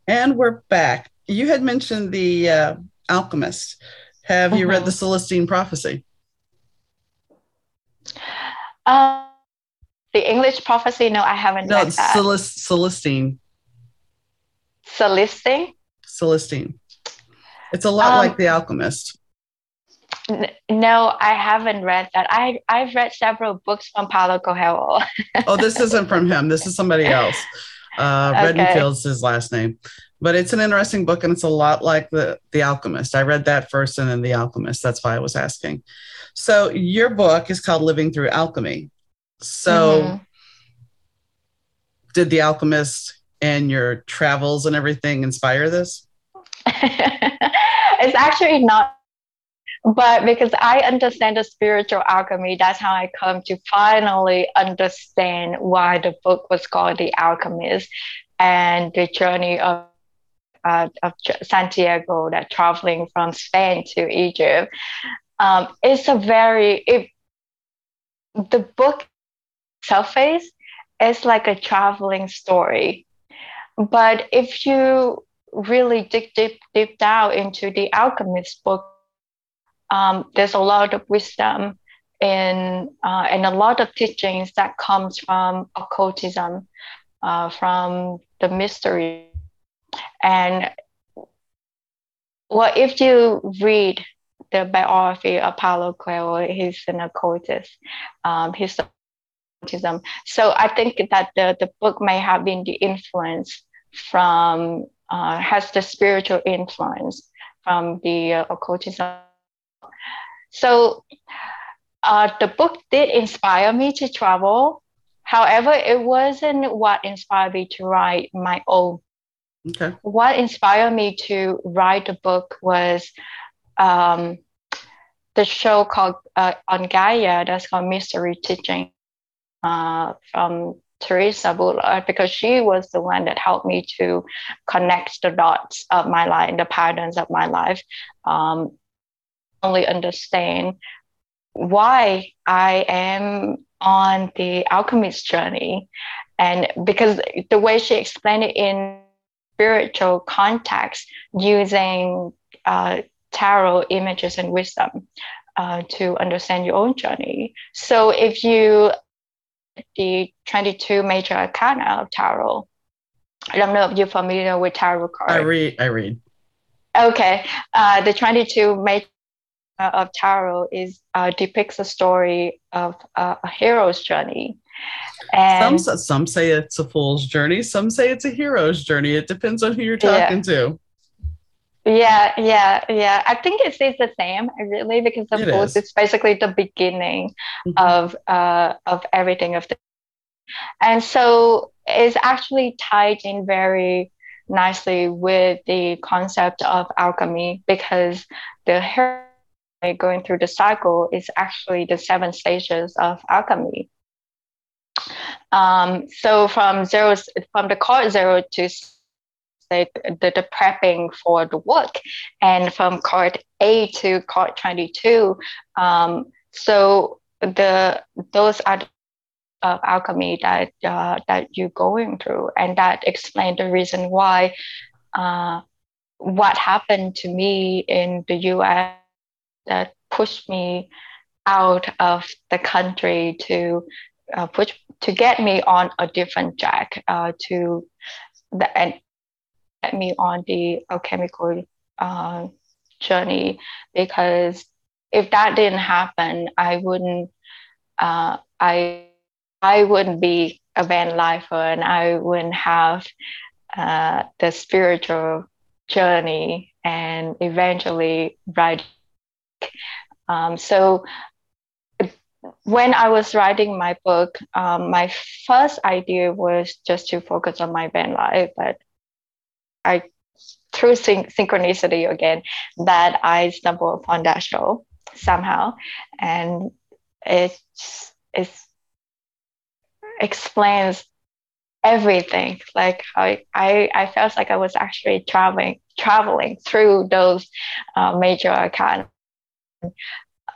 And 0.06 0.36
we're 0.36 0.62
back. 0.68 1.10
You 1.26 1.48
had 1.48 1.62
mentioned 1.62 2.12
the 2.12 2.50
uh, 2.50 2.76
Alchemist. 3.08 3.82
Have 4.24 4.52
you 4.52 4.60
mm-hmm. 4.60 4.70
read 4.70 4.84
the 4.84 4.92
Celestine 4.92 5.46
Prophecy? 5.46 6.04
Um, 8.86 9.26
the 10.12 10.28
English 10.28 10.64
prophecy? 10.64 11.08
No, 11.08 11.22
I 11.22 11.34
haven't 11.34 11.68
no, 11.68 11.76
read 11.76 11.92
that. 11.92 12.16
Celest- 12.16 12.58
Celestine. 12.58 13.38
Celestine? 14.86 15.72
Celestine. 16.04 16.74
It's 17.72 17.84
a 17.84 17.90
lot 17.90 18.12
um, 18.12 18.18
like 18.18 18.36
The 18.36 18.48
Alchemist 18.48 19.18
no, 20.70 21.14
I 21.20 21.34
haven't 21.34 21.84
read 21.84 22.08
that. 22.14 22.26
I 22.30 22.60
I've 22.68 22.94
read 22.94 23.12
several 23.12 23.54
books 23.64 23.88
from 23.88 24.08
Paulo 24.08 24.38
Coelho. 24.38 25.00
oh, 25.46 25.56
this 25.56 25.80
isn't 25.80 26.08
from 26.08 26.30
him. 26.30 26.48
This 26.48 26.66
is 26.66 26.74
somebody 26.74 27.06
else. 27.20 27.36
Uh, 27.96 28.33
okay. 28.35 28.59
Redfield's 28.59 29.02
his 29.02 29.22
last 29.22 29.52
name, 29.52 29.78
but 30.20 30.35
it's 30.35 30.52
an 30.52 30.61
interesting 30.61 31.05
book, 31.05 31.24
and 31.24 31.33
it's 31.33 31.42
a 31.42 31.48
lot 31.48 31.83
like 31.83 32.11
the 32.11 32.38
The 32.52 32.62
Alchemist. 32.62 33.14
I 33.14 33.22
read 33.22 33.44
that 33.46 33.70
first, 33.70 33.98
and 33.98 34.09
then 34.09 34.22
The 34.22 34.35
Alchemist. 34.35 34.83
That's 34.83 35.02
why 35.05 35.14
I 35.14 35.18
was 35.18 35.37
asking. 35.37 35.83
So 36.35 36.70
your 36.70 37.11
book 37.11 37.50
is 37.50 37.61
called 37.61 37.83
Living 37.83 38.12
Through 38.12 38.31
Alchemy. 38.31 38.90
So, 39.40 40.02
mm-hmm. 40.02 40.16
did 42.14 42.31
The 42.31 42.42
Alchemist 42.42 43.18
and 43.40 43.70
your 43.70 43.96
travels 44.07 44.66
and 44.66 44.76
everything 44.76 45.24
inspire 45.24 45.68
this? 45.68 46.07
it's 46.66 48.14
actually 48.14 48.61
not 48.61 48.96
but 49.84 50.24
because 50.24 50.52
I 50.60 50.80
understand 50.80 51.36
the 51.36 51.44
spiritual 51.44 52.02
alchemy, 52.06 52.56
that's 52.58 52.78
how 52.78 52.92
I 52.92 53.10
come 53.18 53.42
to 53.46 53.56
finally 53.68 54.48
understand 54.56 55.56
why 55.58 55.98
the 55.98 56.14
book 56.22 56.48
was 56.50 56.66
called 56.66 56.98
The 56.98 57.12
Alchemist 57.18 57.88
and 58.38 58.92
the 58.94 59.06
journey 59.08 59.58
of 59.58 59.86
uh, 60.64 60.88
of 61.02 61.12
Santiago, 61.42 62.30
that 62.30 62.50
traveling 62.50 63.08
from 63.12 63.32
Spain 63.32 63.84
to 63.94 64.08
Egypt. 64.08 64.72
Um, 65.40 65.68
it's 65.82 66.06
a 66.06 66.16
very 66.16 66.84
it, 66.86 67.10
the 68.34 68.60
book 68.76 69.06
surface 69.82 70.48
is 71.02 71.24
like 71.24 71.48
a 71.48 71.56
traveling 71.56 72.28
story, 72.28 73.06
but 73.76 74.26
if 74.32 74.64
you 74.64 75.24
really 75.52 76.02
dig 76.02 76.32
deep 76.34 76.60
deep 76.72 76.98
down 76.98 77.32
into 77.32 77.70
the 77.72 77.92
Alchemist 77.92 78.62
book 78.62 78.91
um, 79.92 80.24
there's 80.35 80.55
a 80.55 80.59
lot 80.59 80.94
of 80.94 81.02
wisdom 81.09 81.78
in, 82.18 82.88
uh, 83.05 83.26
and 83.31 83.44
a 83.44 83.50
lot 83.50 83.78
of 83.78 83.94
teachings 83.94 84.50
that 84.57 84.78
comes 84.78 85.18
from 85.18 85.68
occultism, 85.76 86.66
uh, 87.22 87.50
from 87.50 88.18
the 88.40 88.48
mystery. 88.48 89.28
And 90.22 90.70
well, 92.48 92.72
if 92.74 93.00
you 93.02 93.52
read 93.61 94.02
the 94.50 94.64
biography 94.64 95.38
of 95.38 95.59
Paulo 95.59 95.92
Coelho, 95.92 96.46
he's 96.46 96.83
an 96.88 97.00
occultist. 97.00 97.76
Um, 98.24 98.55
he's 98.55 98.78
occultism. 98.78 100.00
So 100.24 100.55
I 100.57 100.68
think 100.74 101.02
that 101.11 101.33
the, 101.37 101.57
the 101.61 101.70
book 101.83 102.00
may 102.00 102.18
have 102.18 102.46
been 102.46 102.64
the 102.64 102.72
influence 102.72 103.62
from, 103.92 104.87
uh, 105.11 105.38
has 105.38 105.70
the 105.72 105.83
spiritual 105.83 106.40
influence 106.46 107.28
from 107.62 108.00
the 108.02 108.33
uh, 108.33 108.44
occultism 108.48 109.18
so 110.50 111.04
uh, 112.02 112.30
the 112.40 112.48
book 112.48 112.78
did 112.90 113.08
inspire 113.10 113.72
me 113.72 113.92
to 113.92 114.08
travel. 114.08 114.82
However, 115.22 115.72
it 115.72 116.00
wasn't 116.00 116.76
what 116.76 117.04
inspired 117.04 117.54
me 117.54 117.68
to 117.72 117.84
write 117.84 118.30
my 118.34 118.62
own. 118.66 118.98
Okay. 119.68 119.94
What 120.02 120.38
inspired 120.38 120.92
me 120.92 121.16
to 121.26 121.60
write 121.64 122.06
the 122.06 122.18
book 122.22 122.58
was 122.60 123.10
um, 123.78 124.38
the 125.34 125.44
show 125.44 125.84
called 125.84 126.16
uh, 126.36 126.54
on 126.68 126.88
Gaia 126.88 127.44
that's 127.44 127.68
called 127.68 127.88
Mystery 127.88 128.34
Teaching 128.34 128.90
uh, 129.62 130.14
from 130.30 130.80
Theresa 131.00 131.54
Bullard 131.54 132.04
because 132.06 132.30
she 132.30 132.60
was 132.60 132.90
the 132.90 133.00
one 133.00 133.24
that 133.26 133.38
helped 133.38 133.66
me 133.66 133.84
to 133.98 134.24
connect 134.66 135.22
the 135.22 135.30
dots 135.30 135.86
of 135.90 136.08
my 136.08 136.26
life, 136.26 136.56
the 136.56 136.64
patterns 136.64 137.16
of 137.16 137.30
my 137.30 137.46
life. 137.46 137.82
Um, 138.24 138.78
only 139.62 139.87
understand 139.87 140.77
why 141.53 142.33
I 142.46 142.85
am 142.88 143.64
on 143.81 144.33
the 144.37 144.66
alchemist 144.70 145.27
journey. 145.27 145.88
And 146.38 146.68
because 146.85 147.20
the 147.51 147.59
way 147.59 147.79
she 147.79 147.96
explained 147.96 148.44
it 148.44 148.57
in 148.57 149.01
spiritual 149.55 150.20
context 150.20 151.07
using 151.38 152.33
uh, 152.64 153.03
tarot 153.33 153.85
images 153.90 154.38
and 154.38 154.53
wisdom 154.53 155.09
uh, 155.57 155.83
to 155.88 156.16
understand 156.18 156.66
your 156.66 156.77
own 156.77 156.96
journey. 156.96 157.55
So 157.75 158.11
if 158.11 158.44
you 158.44 158.90
the 159.96 160.33
22 160.46 161.03
major 161.03 161.35
arcana 161.35 162.03
of 162.03 162.11
tarot, 162.11 162.66
I 163.51 163.59
don't 163.59 163.75
know 163.75 163.90
if 163.90 163.98
you're 163.98 164.07
familiar 164.07 164.59
with 164.59 164.75
tarot 164.75 165.09
cards. 165.09 165.33
I 165.33 165.38
read. 165.38 165.77
I 165.81 165.87
read. 165.87 166.20
Okay, 166.96 167.44
uh, 167.72 168.03
the 168.03 168.12
22 168.12 168.77
major 168.83 169.07
of 169.92 170.12
tarot 170.12 170.68
is 170.72 171.00
uh, 171.14 171.30
depicts 171.36 171.78
a 171.78 171.84
story 171.84 172.60
of 172.72 172.94
uh, 173.16 173.36
a 173.42 173.48
hero's 173.48 174.02
journey. 174.02 174.56
And 175.32 175.80
some 175.80 175.96
some 175.96 176.26
say 176.26 176.50
it's 176.50 176.78
a 176.78 176.84
fool's 176.84 177.26
journey. 177.26 177.62
Some 177.62 177.90
say 177.90 178.10
it's 178.10 178.24
a 178.24 178.30
hero's 178.30 178.84
journey. 178.84 179.14
It 179.14 179.28
depends 179.28 179.62
on 179.62 179.72
who 179.72 179.82
you're 179.82 179.96
talking 179.96 180.38
yeah. 180.38 180.42
to. 180.42 180.80
Yeah, 181.84 182.32
yeah, 182.38 182.84
yeah. 182.88 183.22
I 183.26 183.34
think 183.34 183.60
it 183.62 183.74
stays 183.74 183.96
the 183.98 184.10
same, 184.18 184.50
really, 184.58 185.00
because 185.00 185.26
the 185.28 185.38
fool 185.38 185.62
is. 185.62 185.76
is 185.76 185.92
basically 185.92 186.34
the 186.34 186.48
beginning 186.48 187.34
mm-hmm. 187.66 187.72
of 187.76 188.16
uh, 188.28 188.74
of 188.86 189.04
everything 189.12 189.56
of 189.56 189.66
the, 189.68 189.76
and 190.80 191.02
so 191.02 191.72
it's 191.86 192.16
actually 192.22 192.76
tied 192.80 193.20
in 193.24 193.46
very 193.46 194.12
nicely 194.48 195.08
with 195.08 195.60
the 195.66 195.96
concept 195.96 196.62
of 196.62 196.86
alchemy 196.98 197.62
because 197.66 198.26
the 198.66 198.80
hero 198.80 199.24
going 199.98 200.22
through 200.22 200.38
the 200.38 200.46
cycle 200.46 201.08
is 201.12 201.28
actually 201.36 201.86
the 201.86 201.98
seven 201.98 202.32
stages 202.32 202.94
of 202.98 203.20
alchemy. 203.28 203.90
Um, 205.50 206.06
so 206.08 206.48
from 206.48 206.84
zero, 206.84 207.14
from 207.50 207.68
the 207.68 207.76
card 207.76 208.12
zero 208.12 208.42
to 208.52 208.68
the, 209.70 209.88
the, 210.04 210.32
the, 210.34 210.46
prepping 210.54 211.14
for 211.14 211.46
the 211.46 211.58
work, 211.58 211.98
and 212.40 212.72
from 212.72 213.00
card 213.00 213.42
A 213.60 213.88
to 213.88 214.20
card 214.22 214.56
22. 214.56 215.36
Um, 215.76 216.26
so 216.52 217.20
the 217.40 218.02
those 218.32 218.60
are 218.60 218.78
the 218.78 218.88
of 219.62 219.80
alchemy 219.84 220.38
that 220.42 220.72
uh, 220.84 221.18
that 221.28 221.48
you're 221.52 221.70
going 221.70 222.18
through, 222.18 222.50
and 222.56 222.76
that 222.78 223.02
explain 223.06 223.56
the 223.56 223.70
reason 223.70 224.10
why 224.10 224.54
uh, 225.14 225.60
what 226.18 226.56
happened 226.56 227.16
to 227.16 227.28
me 227.28 227.80
in 227.80 228.24
the 228.28 228.34
U.S 228.34 229.01
that 229.66 229.92
pushed 230.11 230.48
me 230.48 230.88
out 231.46 231.88
of 232.01 232.27
the 232.51 232.59
country 232.59 233.37
to 233.42 233.83
uh, 234.35 234.46
push 234.46 234.72
to 235.01 235.12
get 235.12 235.40
me 235.40 235.62
on 235.62 235.90
a 235.98 236.07
different 236.07 236.59
track 236.59 237.03
uh, 237.09 237.33
to 237.48 237.85
the 238.53 238.79
and 238.79 238.94
set 239.85 239.94
me 239.94 240.14
on 240.18 240.44
the 240.46 240.81
alchemical 240.90 241.62
uh, 241.98 242.46
journey 243.01 243.59
because 243.94 244.64
if 245.12 245.31
that 245.31 245.57
didn't 245.57 245.79
happen, 245.79 246.48
I 246.57 246.79
wouldn't. 246.79 247.31
Uh, 247.98 248.38
I 248.61 249.07
I 249.62 249.85
wouldn't 249.85 250.20
be 250.20 250.61
a 250.77 250.85
van 250.85 251.16
lifer, 251.16 251.55
and 251.55 251.83
I 251.83 252.18
wouldn't 252.18 252.55
have 252.55 253.07
uh, 253.77 254.25
the 254.38 254.51
spiritual 254.51 255.44
journey, 255.88 256.75
and 256.85 257.37
eventually 257.40 258.38
write. 258.57 258.83
Um, 260.29 260.57
so 260.59 261.05
when 262.64 262.94
I 262.94 263.09
was 263.09 263.35
writing 263.35 263.79
my 263.79 263.96
book, 264.05 264.38
um, 264.55 264.90
my 264.90 265.11
first 265.46 265.79
idea 265.85 266.33
was 266.33 266.77
just 266.87 267.09
to 267.09 267.20
focus 267.20 267.61
on 267.61 267.72
my 267.72 267.88
van 267.88 268.12
life, 268.14 268.51
but 268.57 268.77
I, 269.85 270.03
through 270.72 270.96
syn- 270.96 271.27
synchronicity 271.27 272.11
again, 272.11 272.42
that 272.85 273.20
I 273.22 273.51
stumbled 273.51 274.01
upon 274.01 274.25
that 274.25 274.42
show 274.42 274.85
somehow, 275.14 275.75
and 276.18 276.70
it 277.25 277.57
it 278.35 278.51
explains 280.20 281.05
everything. 281.85 282.61
Like 282.75 283.03
I, 283.16 283.44
I, 283.55 283.88
I 283.94 284.07
felt 284.07 284.37
like 284.37 284.51
I 284.51 284.57
was 284.57 284.75
actually 284.77 285.25
traveling 285.29 285.81
traveling 285.98 286.57
through 286.66 287.09
those 287.11 287.48
uh, 287.96 288.16
major 288.18 288.48
arcana. 288.51 289.09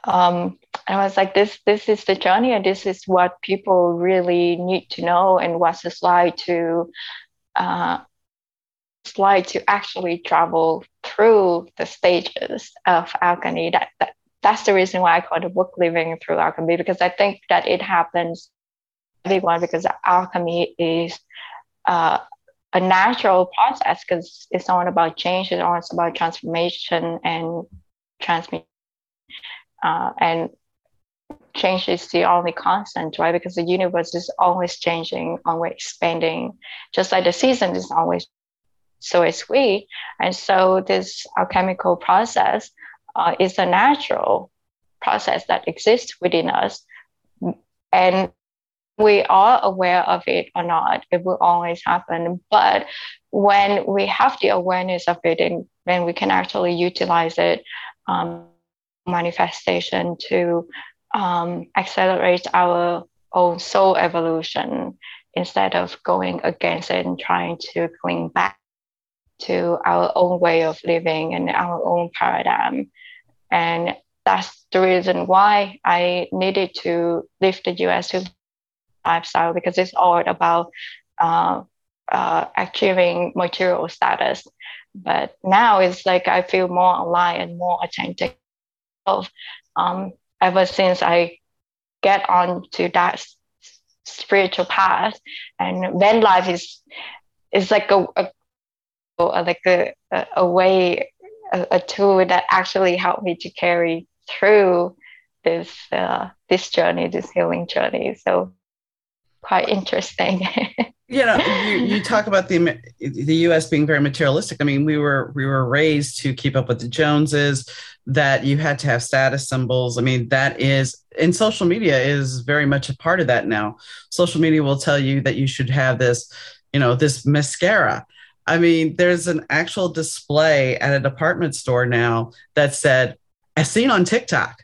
Um, 0.05 0.59
and 0.87 1.01
I 1.01 1.05
was 1.05 1.17
like, 1.17 1.35
this 1.35 1.59
this 1.67 1.89
is 1.89 2.05
the 2.05 2.15
journey, 2.15 2.53
and 2.53 2.65
this 2.65 2.87
is 2.87 3.03
what 3.07 3.41
people 3.43 3.93
really 3.95 4.57
need 4.57 4.89
to 4.91 5.05
know, 5.05 5.39
and 5.39 5.59
what's 5.61 5.85
it's 5.85 6.03
like 6.03 6.37
to 6.49 6.91
uh, 7.57 7.99
like 9.19 9.47
to 9.49 9.69
actually 9.71 10.19
travel 10.19 10.85
through 11.05 11.69
the 11.79 11.87
stages 11.87 12.73
of 12.87 13.13
alchemy. 13.21 13.71
That, 13.71 13.89
that 14.01 14.11
that's 14.43 14.65
the 14.65 14.75
reason 14.75 15.01
why 15.01 15.17
I 15.17 15.21
call 15.21 15.41
the 15.41 15.49
book 15.49 15.73
"Living 15.79 16.19
Through 16.25 16.39
Alchemy" 16.39 16.77
because 16.77 17.01
I 17.01 17.09
think 17.09 17.41
that 17.49 17.67
it 17.69 17.83
happens 17.83 18.51
everyone 19.25 19.61
because 19.61 19.87
alchemy 20.05 20.75
is 20.79 21.19
uh, 21.87 22.19
a 22.73 22.81
natural 22.81 23.51
process 23.55 24.05
because 24.05 24.47
it's 24.51 24.69
not 24.69 24.89
about 24.89 25.17
change, 25.17 25.53
it's 25.53 25.63
all 25.63 25.81
about 25.93 26.15
transformation 26.15 27.19
and 27.25 27.65
transmit. 28.21 28.65
Uh, 29.87 30.11
and 30.19 30.51
change 31.55 31.89
is 31.89 32.09
the 32.09 32.25
only 32.25 32.53
constant, 32.53 33.19
right? 33.19 33.33
Because 33.33 33.55
the 33.55 33.63
universe 33.63 34.15
is 34.15 34.31
always 34.39 34.79
changing, 34.79 35.39
always 35.47 35.73
expanding, 35.73 36.59
just 36.93 37.13
like 37.13 37.25
the 37.25 37.33
season 37.33 37.77
is 37.77 37.91
always. 37.91 38.27
So 38.99 39.23
is 39.23 39.49
we, 39.49 39.87
and 40.19 40.35
so 40.35 40.83
this 40.87 41.27
alchemical 41.39 41.97
process 41.97 42.71
uh, 43.15 43.35
is 43.39 43.59
a 43.59 43.67
natural 43.67 44.51
process 45.01 45.47
that 45.47 45.69
exists 45.69 46.17
within 46.21 46.51
us, 46.51 46.85
and 47.93 48.33
we 48.99 49.23
are 49.23 49.61
aware 49.63 50.03
of 50.03 50.23
it 50.27 50.47
or 50.57 50.65
not, 50.65 51.05
it 51.13 51.23
will 51.25 51.39
always 51.41 51.81
happen. 51.85 52.41
But 52.51 52.87
when 53.31 53.87
we 53.87 54.07
have 54.07 54.39
the 54.41 54.49
awareness 54.49 55.07
of 55.07 55.19
it, 55.23 55.39
and 55.39 55.67
then 55.85 56.05
we 56.05 56.13
can 56.13 56.31
actually 56.31 56.75
utilize 56.75 57.39
it, 57.39 57.63
um, 58.09 58.47
manifestation 59.07 60.17
to 60.29 60.67
um, 61.15 61.67
accelerate 61.77 62.47
our 62.55 63.05
own 63.33 63.59
soul 63.59 63.97
evolution 63.97 64.99
instead 65.35 65.75
of 65.75 66.03
going 66.05 66.41
against 66.45 66.91
it 66.91 67.07
and 67.07 67.19
trying 67.19 67.59
to 67.61 67.89
cling 68.03 68.29
back 68.29 68.59
to 69.39 69.79
our 69.85 70.13
own 70.15 70.41
way 70.41 70.65
of 70.65 70.79
living 70.85 71.35
and 71.35 71.51
our 71.51 71.83
own 71.85 72.11
paradigm. 72.19 72.91
And 73.51 73.97
that's 74.25 74.67
the 74.73 74.81
reason 74.81 75.27
why 75.27 75.79
I 75.85 76.29
needed 76.33 76.75
to 76.83 77.23
leave 77.41 77.61
the 77.65 77.73
US 77.87 78.09
to 78.09 78.25
lifestyle 79.07 79.53
because 79.55 79.79
it's 79.79 79.95
all 79.95 80.19
about 80.27 80.71
uh, 81.21 81.63
uh, 82.11 82.47
achieving 82.57 83.33
material 83.37 83.89
status. 83.89 84.47
But 84.95 85.37
now 85.45 85.81
it's 85.81 86.07
like 86.07 86.29
I 86.29 86.43
feel 86.43 86.69
more 86.69 86.97
alive 86.97 87.41
and 87.41 87.59
more 87.59 87.79
authentic. 87.85 88.39
Um, 89.77 90.13
ever 90.41 90.67
since 90.67 91.03
I 91.03 91.39
get 92.03 92.29
on 92.29 92.63
to 92.73 92.89
that 92.91 93.25
spiritual 94.05 94.65
path, 94.65 95.19
and 95.59 95.99
van 95.99 96.21
life 96.21 96.49
is 96.49 96.81
is 97.53 97.71
like 97.71 97.91
a, 97.91 98.07
a 98.17 98.31
like 99.19 99.61
a, 99.67 99.95
a 100.37 100.47
way 100.47 101.13
a, 101.53 101.67
a, 101.73 101.81
tool 101.81 102.25
that 102.25 102.45
actually 102.51 102.97
helped 102.97 103.23
me 103.23 103.37
to 103.37 103.51
carry 103.51 104.07
through 104.29 104.97
this 105.45 105.75
uh, 105.93 106.31
this 106.49 106.71
journey, 106.71 107.09
this 107.09 107.31
healing 107.31 107.67
journey. 107.67 108.17
So 108.17 108.53
quite 109.43 109.69
interesting. 109.69 110.43
you 111.09 111.25
know, 111.25 111.37
you, 111.37 111.77
you 111.85 112.03
talk 112.03 112.27
about 112.27 112.49
the 112.49 112.79
the 112.99 113.35
U.S. 113.35 113.69
being 113.69 113.87
very 113.87 114.01
materialistic. 114.01 114.59
I 114.61 114.65
mean, 114.65 114.85
we 114.85 114.99
were 114.99 115.33
we 115.35 115.47
were 115.47 115.69
raised 115.69 116.21
to 116.23 116.35
keep 116.35 116.57
up 116.57 116.69
with 116.69 116.81
the 116.81 116.89
Joneses. 116.89 117.69
That 118.09 118.45
you 118.45 118.57
had 118.57 118.79
to 118.81 118.87
have 118.87 119.03
status 119.03 119.49
symbols. 119.49 119.99
I 119.99 120.03
mean, 120.03 120.29
that 120.29 120.61
is, 120.61 121.05
and 121.19 121.35
social 121.35 121.67
media 121.67 122.01
is 122.01 122.41
very 122.41 122.65
much 122.65 122.89
a 122.89 122.97
part 122.97 123.19
of 123.19 123.27
that 123.27 123.49
now. 123.49 123.79
Social 124.11 124.41
media 124.41 124.63
will 124.63 124.79
tell 124.79 124.99
you 124.99 125.21
that 125.23 125.35
you 125.35 125.49
should 125.49 125.69
have 125.71 125.99
this, 125.99 126.33
you 126.73 126.79
know, 126.79 126.95
this 126.95 127.27
mascara. 127.27 128.07
I 128.47 128.59
mean, 128.59 128.95
there's 128.95 129.27
an 129.27 129.45
actual 129.51 129.89
display 129.89 130.77
at 130.77 130.95
a 130.95 131.01
department 131.01 131.57
store 131.57 131.85
now 131.85 132.31
that 132.55 132.77
said, 132.77 133.19
as 133.57 133.69
seen 133.69 133.91
on 133.91 134.05
TikTok 134.05 134.63